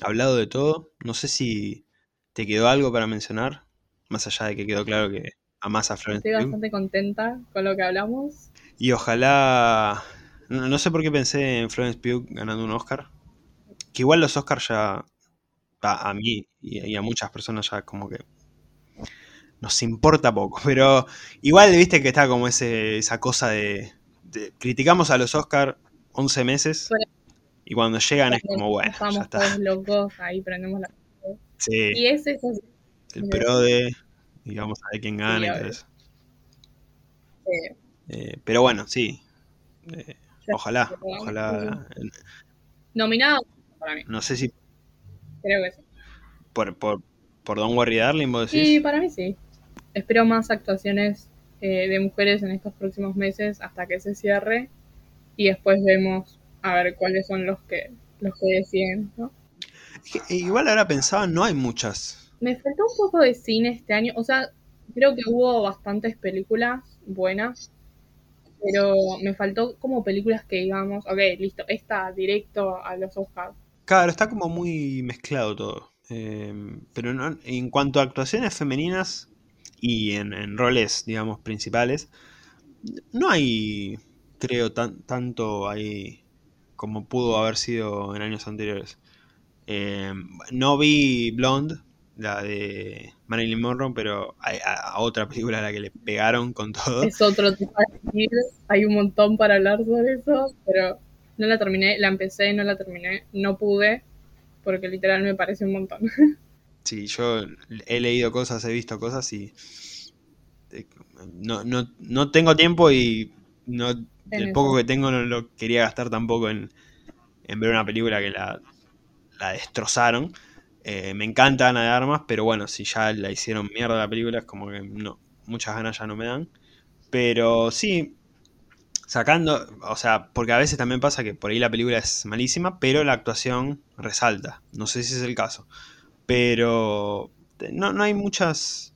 [0.00, 0.92] hablado de todo.
[1.04, 1.86] No sé si
[2.32, 3.64] te quedó algo para mencionar,
[4.08, 7.76] más allá de que quedó claro que amas a Florence Estoy bastante contenta con lo
[7.76, 8.50] que hablamos.
[8.78, 10.02] Y ojalá.
[10.48, 13.08] No, sé por qué pensé en Florence Pugh ganando un Oscar.
[13.92, 15.04] Que igual los Oscars ya.
[15.84, 18.18] A, mí y, a muchas personas ya como que.
[19.62, 20.60] Nos importa poco.
[20.64, 21.06] Pero
[21.40, 23.92] igual viste que está como ese, esa cosa de,
[24.58, 25.76] Criticamos a los Oscars
[26.12, 26.90] 11 meses.
[27.64, 28.90] y cuando llegan es como bueno.
[28.90, 29.38] Estamos ya está.
[29.38, 30.90] todos locos, ahí prendemos la.
[31.58, 31.92] Sí.
[31.94, 32.42] Y ese es
[33.14, 33.94] el pro de.
[34.44, 35.86] Y vamos a ver quién gana y todo eso.
[37.46, 37.76] Sí.
[38.08, 39.22] Eh, pero bueno, sí.
[39.92, 40.16] Eh,
[40.52, 41.86] ojalá, ojalá.
[42.94, 43.46] Nominado
[43.78, 44.02] para mí.
[44.08, 44.52] No sé si.
[45.42, 45.82] Creo que sí.
[46.52, 47.02] Por, por,
[47.44, 48.66] por Don Worry Darling, vos decís.
[48.66, 49.36] Sí, para mí sí.
[49.94, 51.28] Espero más actuaciones
[51.60, 54.70] eh, de mujeres en estos próximos meses hasta que se cierre.
[55.36, 57.90] Y después vemos a ver cuáles son los que
[58.20, 59.32] los que deciden, ¿no?
[60.28, 62.32] igual ahora pensaba, no hay muchas.
[62.40, 64.12] Me faltó un poco de cine este año.
[64.16, 64.48] O sea,
[64.94, 67.72] creo que hubo bastantes películas buenas
[68.62, 73.56] pero me faltó como películas que digamos, ok, listo, está directo a los Oscars.
[73.84, 75.92] Claro, está como muy mezclado todo.
[76.08, 79.28] Em, pero no, en cuanto a actuaciones femeninas
[79.82, 82.08] y en, roles, digamos, principales,
[83.12, 83.98] no hay,
[84.38, 86.22] creo, tan, tanto ahí
[86.76, 88.98] como pudo haber sido en años anteriores.
[89.66, 91.76] Em, no vi Blonde,
[92.16, 97.02] la de Marilyn Monroe, pero a, otra película a la que le pegaron con todo.
[97.02, 97.68] Es otro de
[98.68, 101.00] hay un montón para hablar sobre eso, pero
[101.38, 104.04] no la terminé, la empecé, no la terminé, no pude,
[104.62, 106.02] porque literal me parece un montón.
[106.84, 107.44] Sí, yo
[107.86, 109.52] he leído cosas, he visto cosas y
[110.70, 110.86] eh,
[111.34, 113.32] no, no, no tengo tiempo y
[113.66, 113.90] no
[114.30, 116.70] el poco que tengo no lo quería gastar tampoco en,
[117.44, 118.60] en ver una película que la,
[119.40, 120.34] la destrozaron.
[120.84, 124.40] Eh, me encanta Ana de Armas, pero bueno, si ya la hicieron mierda la película,
[124.40, 126.48] es como que no, muchas ganas ya no me dan.
[127.10, 128.16] Pero sí,
[129.06, 132.78] sacando, o sea, porque a veces también pasa que por ahí la película es malísima,
[132.80, 134.62] pero la actuación resalta.
[134.72, 135.66] No sé si es el caso.
[136.26, 137.30] Pero
[137.72, 138.94] no, no hay muchas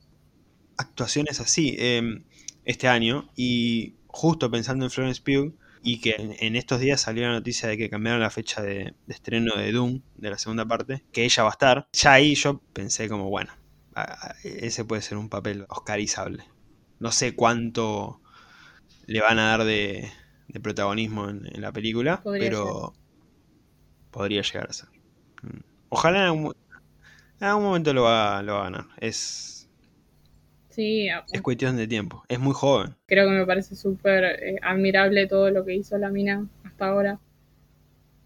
[0.77, 2.23] actuaciones así em,
[2.65, 3.29] este año.
[3.35, 5.53] Y justo pensando en Florence Pugh,
[5.83, 9.55] y que en, estos días salió la noticia de que cambiaron la fecha de, estreno
[9.55, 11.87] de Doom, de la segunda parte, que ella va a estar.
[11.93, 13.53] Ya ahí yo pensé como, bueno,
[14.43, 16.43] ese puede ser un papel oscarizable.
[16.99, 18.21] No sé cuánto
[19.05, 20.11] le van a dar de,
[20.61, 22.93] protagonismo en, la película, pero
[24.11, 24.89] podría llegar a ser.
[25.43, 25.59] Mm.
[25.89, 26.33] Ojalá
[27.39, 28.85] en algún, momento lo va, lo va a ganar.
[28.99, 29.57] Es
[30.77, 32.23] Sí, es cuestión de tiempo.
[32.27, 32.93] Es muy joven.
[33.07, 37.19] Creo que me parece súper eh, admirable todo lo que hizo la mina hasta ahora.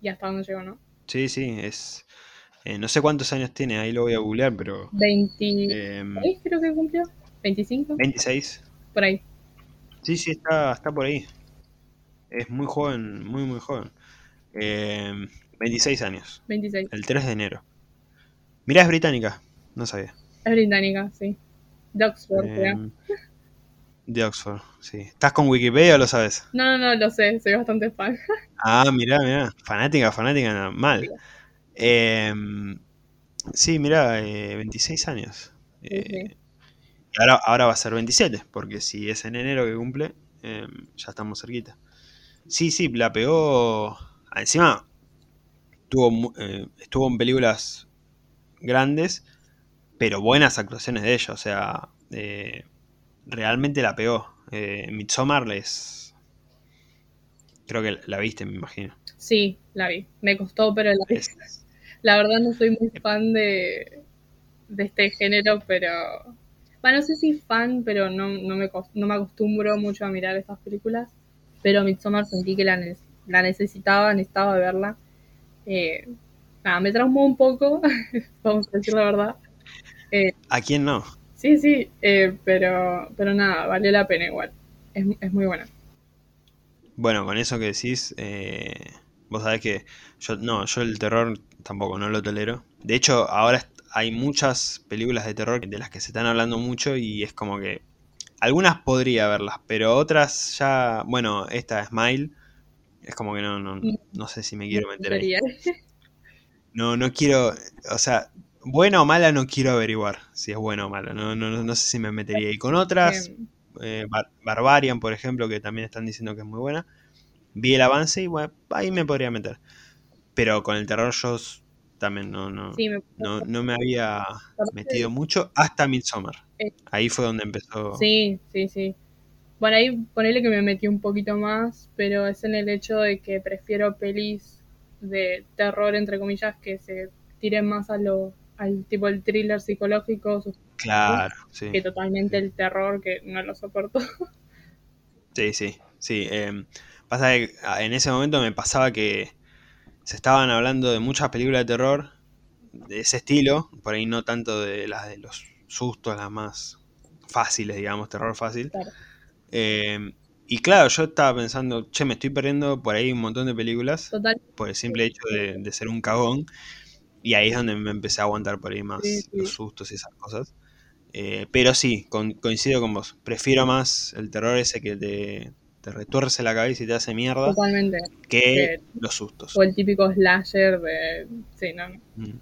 [0.02, 0.78] Y hasta dónde llegó, ¿no?
[1.08, 2.06] Sí, sí, es...
[2.66, 4.90] Eh, no sé cuántos años tiene, ahí lo voy a googlear, pero...
[4.92, 7.04] 26 em, creo que cumplió.
[7.42, 7.96] 25.
[7.96, 8.64] 26.
[8.94, 9.22] Por ahí.
[10.02, 11.26] Sí, sí, está, está por ahí.
[12.30, 13.92] Es muy joven, muy, muy joven.
[14.52, 16.44] 26 em, años.
[16.50, 16.90] 26.
[16.92, 17.64] El 3 de enero.
[18.66, 19.42] Mira, es británica.
[19.76, 20.14] No sabía.
[20.44, 21.38] Es británica, sí.
[21.94, 22.92] De Oxford, em,
[24.06, 25.00] De Oxford, sí.
[25.00, 26.46] ¿Estás con Wikipedia o lo sabes?
[26.54, 28.18] No, no, no, lo sé, soy bastante fan.
[28.64, 29.54] ah, mirá, mirá.
[29.64, 31.10] Fanática, fanática, mal.
[31.76, 32.80] Em,
[33.54, 35.54] sí, mirá, 26 eh, años.
[35.84, 36.36] Eh,
[37.20, 41.10] ahora, ahora va a ser 27, porque si es en enero que cumple, em, ya
[41.10, 41.78] estamos cerquita.
[42.48, 43.98] Sí, sí, la pegó.
[44.36, 44.88] Encima,
[45.90, 47.88] tuvo, eh, estuvo en películas
[48.62, 49.26] grandes
[50.02, 52.64] pero buenas actuaciones de ella, o sea, eh,
[53.28, 54.34] realmente la pegó.
[54.52, 56.16] Eh, Midsommar les...
[57.68, 58.98] Creo que la viste, me imagino.
[59.18, 60.08] Sí, la vi.
[60.22, 61.20] Me costó, pero la vi.
[62.02, 64.02] La verdad no soy muy fan de,
[64.70, 65.92] de este género, pero...
[66.82, 70.36] Bueno, no sé si fan, pero no, no, me, no me acostumbro mucho a mirar
[70.36, 71.12] estas películas.
[71.62, 72.82] Pero Midsommar sentí que la,
[73.28, 74.98] la necesitaba, necesitaba verla.
[75.68, 76.08] Eh,
[76.64, 77.82] nada, me traumó un poco,
[78.44, 79.36] vamos a decir la verdad.
[80.12, 81.04] Eh, ¿A quién no?
[81.36, 84.52] Sí, sí, eh, pero, pero nada, vale la pena igual.
[84.94, 85.66] Es, es, muy buena.
[86.96, 88.92] Bueno, con eso que decís, eh,
[89.30, 89.86] vos sabés que
[90.20, 92.64] yo no, yo el terror tampoco no lo tolero.
[92.84, 96.96] De hecho, ahora hay muchas películas de terror de las que se están hablando mucho
[96.96, 97.82] y es como que
[98.40, 102.32] algunas podría verlas, pero otras ya, bueno, esta Smile
[103.04, 103.82] es como que no, no,
[104.14, 105.34] no sé si me quiero meter ahí.
[106.74, 107.54] No, no quiero,
[107.92, 108.32] o sea,
[108.64, 111.90] buena o mala no quiero averiguar si es buena o mala, no, no, no sé
[111.90, 112.52] si me metería.
[112.52, 113.32] Y con otras,
[113.82, 114.06] eh,
[114.44, 116.86] Barbarian, por ejemplo, que también están diciendo que es muy buena,
[117.54, 119.60] vi el avance y bueno, ahí me podría meter.
[120.34, 121.38] Pero con el terror yo
[121.98, 122.74] también no, no,
[123.18, 124.24] no, no, me había
[124.74, 126.36] metido mucho hasta Midsommar.
[126.58, 126.72] Eh.
[126.90, 127.96] Ahí fue donde empezó.
[127.96, 128.96] Sí, sí, sí.
[129.60, 133.20] Bueno, ahí ponele que me metí un poquito más, pero es en el hecho de
[133.20, 134.61] que prefiero pelis
[135.02, 140.44] de terror, entre comillas, que se tiren más a lo, al tipo el thriller psicológico.
[140.78, 141.72] Claro, sí.
[141.72, 144.00] Que totalmente el terror, que no lo soporto.
[145.34, 146.28] Sí, sí, sí.
[146.30, 146.66] Em,
[147.08, 149.32] pasa que ah, en ese momento me pasaba que
[150.04, 152.10] se estaban hablando de muchas películas de terror
[152.74, 156.80] de ese estilo, por ahí no tanto de las de los sustos, las más
[157.30, 158.72] fáciles, digamos, terror fácil.
[159.52, 160.14] Em,
[160.52, 164.12] y claro, yo estaba pensando, che, me estoy perdiendo por ahí un montón de películas
[164.56, 166.46] por el simple hecho de, ser un cagón.
[167.24, 169.00] Y ahí es donde me empecé a aguantar por ahí más
[169.32, 170.54] los sustos y esas cosas.
[171.14, 173.18] Eh, pero sí, coincido con vos.
[173.24, 177.48] Prefiero más el terror ese que te, te retuerce la cabeza y te hace mierda.
[177.54, 178.00] Totalmente.
[178.28, 179.56] Que los sustos.
[179.56, 181.28] O el típico slasher de.
[181.56, 181.88] Sí, no.
[182.18, 182.40] Mm.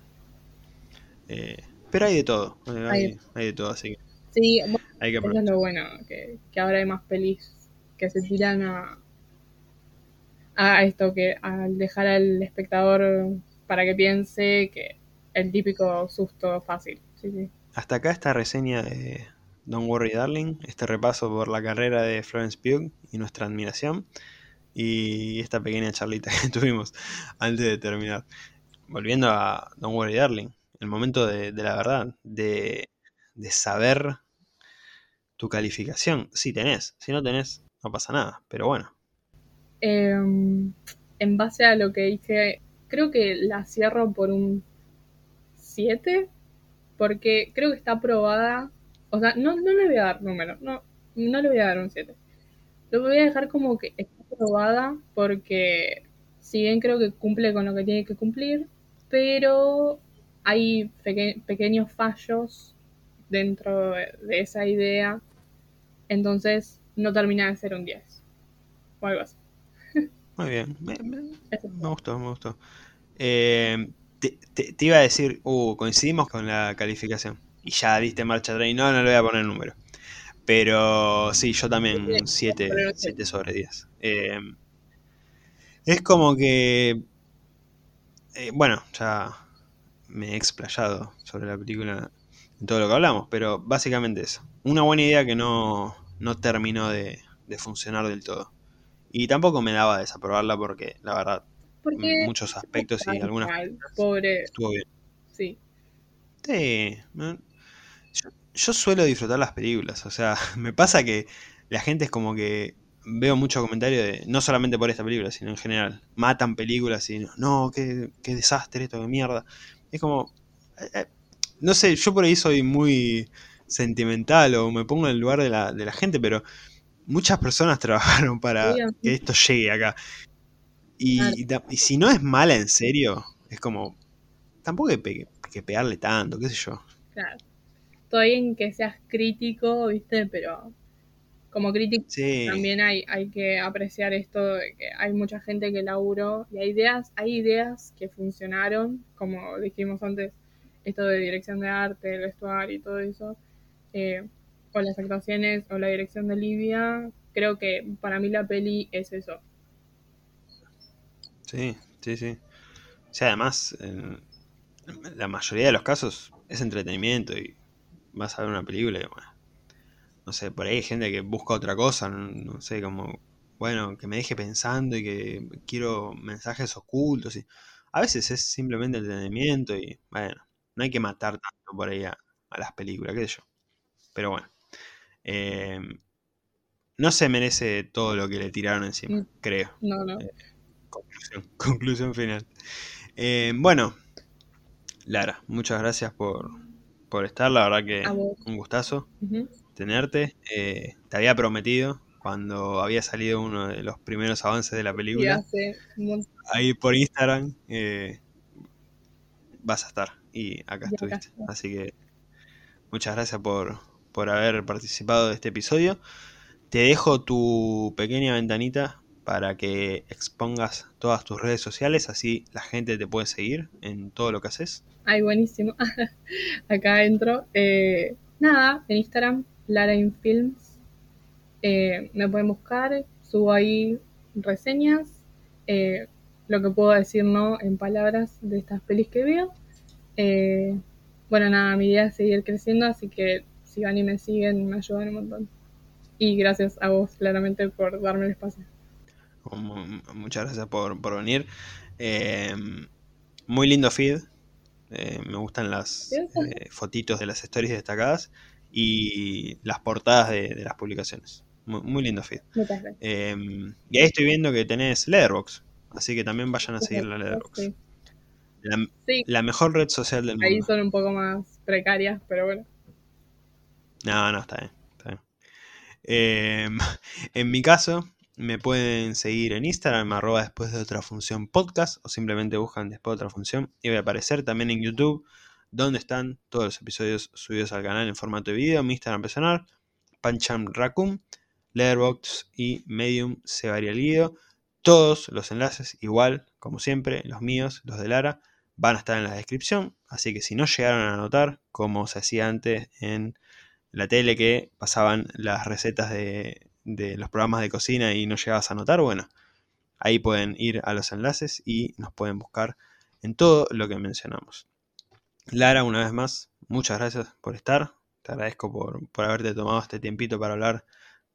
[1.27, 2.57] Eh, pero hay de todo.
[2.89, 3.99] Hay, de todo, así que.
[4.31, 4.61] Sí,
[4.99, 7.58] hay que eso es lo bueno, que, ahora hay más pelis
[7.99, 8.97] que se tiran a,
[10.55, 13.35] a esto, que al dejar al espectador
[13.67, 14.99] para que piense que
[15.35, 16.99] el típico susto fácil.
[17.75, 19.27] Hasta acá esta reseña de
[19.65, 24.07] Don't Worry Darling, este repaso por la carrera de Florence Pugh y nuestra admiración
[24.73, 26.93] y esta pequeña charlita que tuvimos
[27.37, 28.25] antes de terminar.
[28.87, 32.89] Volviendo a Don't Worry Darling, el momento de, la verdad, de,
[33.51, 34.17] saber
[35.35, 36.29] tu calificación.
[36.33, 38.93] Si tenés, si no tenés, no pasa nada, pero bueno.
[39.81, 40.73] Em,
[41.19, 44.63] en base a lo que dije, creo que la cierro por un
[45.55, 46.29] 7,
[46.97, 48.71] porque creo que está aprobada
[49.09, 50.83] o sea, no, no le voy a dar número, no,
[51.15, 52.13] no le voy a dar un 7.
[52.91, 56.03] Lo voy a dejar como que está aprobada porque
[56.39, 58.67] si bien creo que cumple con lo que tiene que cumplir,
[59.09, 59.99] pero
[60.43, 60.91] hay
[61.45, 62.75] pequeños fallos
[63.29, 65.21] dentro de, esa idea,
[66.07, 68.03] entonces no termina de ser un 10
[68.99, 69.35] o algo así.
[70.37, 70.95] Muy bien, me,
[71.87, 72.57] gustó, me gustó.
[73.17, 74.37] Eh, te,
[74.73, 78.91] te, iba a decir, uh, coincidimos con la calificación y ya diste marcha atrás no,
[78.91, 79.75] no le voy a poner número.
[80.45, 82.71] Pero sí, yo también 7
[83.23, 83.87] sobre 10.
[84.01, 84.39] Eh,
[85.85, 87.03] es como que...
[88.33, 89.45] Eh, bueno, ya
[90.07, 92.09] me he explayado sobre la película
[92.59, 94.41] en todo lo que hablamos, pero básicamente eso.
[94.63, 97.19] Una buena idea que no, no terminó de,
[97.57, 98.51] funcionar del todo.
[99.11, 101.43] Y tampoco me daba desaprobarla porque, la verdad,
[101.85, 103.49] en muchos aspectos y algunas...
[103.95, 104.43] Pobre.
[104.43, 104.83] Estuvo bien.
[105.31, 105.57] Sí.
[106.43, 106.97] Sí,
[108.53, 111.27] yo suelo disfrutar las películas, o sea, me pasa que
[111.69, 115.51] la gente es como que veo muchos comentarios de, no solamente por esta película, sino
[115.51, 119.45] en general, matan películas y no, qué, qué desastre esto, qué mierda.
[119.91, 120.33] Es como,
[120.79, 121.05] eh, eh,
[121.61, 123.29] no sé, yo por ahí soy muy
[123.69, 126.43] sentimental o me pongo en el lugar de la, de la gente, pero
[127.05, 129.95] muchas personas trabajaron para que esto llegue acá.
[130.97, 131.21] Y,
[131.69, 133.95] y, si no es mala en serio, es como,
[134.63, 136.83] tampoco hay que pegarle tanto, qué sé yo.
[137.13, 137.37] Claro
[138.09, 140.25] estoy en que seas crítico, ¿viste?
[140.25, 140.73] Pero
[141.51, 142.05] como crítico
[142.47, 146.71] también hay, hay que apreciar esto de que hay mucha gente que laburó y hay
[146.71, 150.33] ideas, hay ideas que funcionaron, como dijimos antes,
[150.85, 153.37] esto de dirección de arte, el vestuario y todo eso,
[153.93, 154.27] eh,
[154.73, 159.11] o las actuaciones o la dirección de Livia, creo que para mí la peli es
[159.13, 159.39] eso.
[161.45, 162.37] Sí, sí, sí.
[163.09, 164.21] O sea, además, en
[165.15, 167.55] la mayoría de los casos es entretenimiento y
[168.13, 169.27] vas a ver una película y bueno,
[170.25, 173.19] no sé, por ahí hay gente que busca otra cosa, no, sé, como,
[173.57, 177.35] bueno, que me deje pensando y que quiero mensajes ocultos.
[177.35, 177.45] Y,
[177.91, 180.35] a veces es simplemente entretenimiento y bueno,
[180.75, 182.17] no hay que matar tanto por ahí a,
[182.57, 183.48] las películas, qué sé yo.
[184.13, 184.49] Pero bueno,
[185.23, 185.99] em,
[186.97, 189.27] no se merece todo lo que le tiraron encima, mm.
[189.41, 189.71] creo.
[189.81, 190.19] No, no.
[190.19, 190.31] Eh,
[190.89, 192.45] conclusión, conclusión final.
[193.15, 193.95] Em, bueno,
[195.05, 196.49] Lara, muchas gracias por,
[197.09, 198.07] por estar, la verdad que
[198.45, 199.07] un gustazo
[199.73, 200.35] tenerte.
[200.55, 205.43] Eh, te había prometido cuando había salido uno de los primeros avances de la película.
[206.53, 208.19] Ahí por Instagram eh,
[209.63, 210.09] vas a estar.
[210.33, 211.29] y acá estuviste.
[211.47, 211.93] Así que
[212.91, 213.79] muchas gracias por,
[214.11, 215.99] por haber participado de este episodio.
[216.69, 222.97] Te dejo tu pequeña ventanita para que expongas todas tus redes sociales, así la gente
[222.97, 224.83] te puede seguir en todo lo que haces.
[225.05, 225.75] Ay, buenísimo.
[226.67, 227.45] Acá entro.
[227.53, 230.79] Eh, nada, en Instagram, Lara Films.
[231.61, 233.99] Eh, me pueden buscar, subo ahí
[234.35, 235.09] reseñas,
[235.67, 236.07] eh,
[236.47, 239.53] lo que puedo decir no en palabras de estas pelis que veo.
[241.29, 243.43] bueno, nada, mi idea es seguir creciendo, así que
[243.79, 245.49] si van y me siguen, me ayudan un montón.
[246.17, 248.63] Y gracias a vos, claramente, por darme el espacio.
[250.13, 251.45] Muchas gracias por, venir.
[251.97, 252.53] Eh,
[253.47, 254.19] muy lindo feed.
[254.91, 258.31] Eh, me gustan las eh, fotitos de las stories destacadas
[258.71, 261.45] y las portadas de, las publicaciones.
[261.65, 262.41] Muy, lindo feed.
[262.99, 267.73] y ahí estoy viendo que tenés Letterboxd, así que también vayan a seguir la Letterboxd.
[269.27, 270.47] La, mejor red social del mundo.
[270.47, 272.65] Ahí son un poco más precarias, pero bueno.
[274.09, 274.71] No, no, está bien.
[274.97, 275.21] Está
[276.03, 276.77] bien.
[277.35, 282.09] en mi caso, me pueden seguir en Instagram, arroba después de otra función podcast, o
[282.09, 285.25] simplemente buscan después de otra función y voy a aparecer también en YouTube,
[285.69, 289.67] donde están todos los episodios subidos al canal en formato de video, mi Instagram personal,
[290.21, 291.23] Pancham Raccoon,
[291.73, 294.33] Letterboxd y Medium Cebaria Guido.
[294.81, 298.41] Todos los enlaces, igual, como siempre, los míos, los de Lara,
[298.75, 299.95] van a estar en la descripción.
[300.07, 303.37] Así que si no llegaron a anotar, como se hacía antes en
[303.91, 308.75] la tele que pasaban las recetas de los programas de cocina y no llegabas a
[308.75, 309.29] notar, bueno,
[309.99, 312.77] ahí pueden ir a los enlaces y nos pueden buscar
[313.21, 314.67] en todo lo que mencionamos.
[315.51, 317.95] Lara, una vez más, muchas gracias por estar.
[318.21, 320.85] Te agradezco por, haberte tomado este tiempito para hablar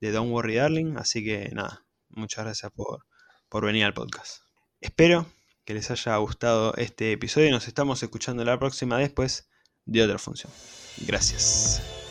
[0.00, 0.96] de Don't Worry Darling.
[0.96, 3.07] Así que nada, muchas gracias por,
[3.48, 4.42] por venir al podcast.
[4.80, 5.26] Espero
[5.64, 9.48] que les haya gustado este episodio y nos estamos escuchando la próxima después
[9.84, 10.52] de otra función.
[11.07, 12.03] Gracias.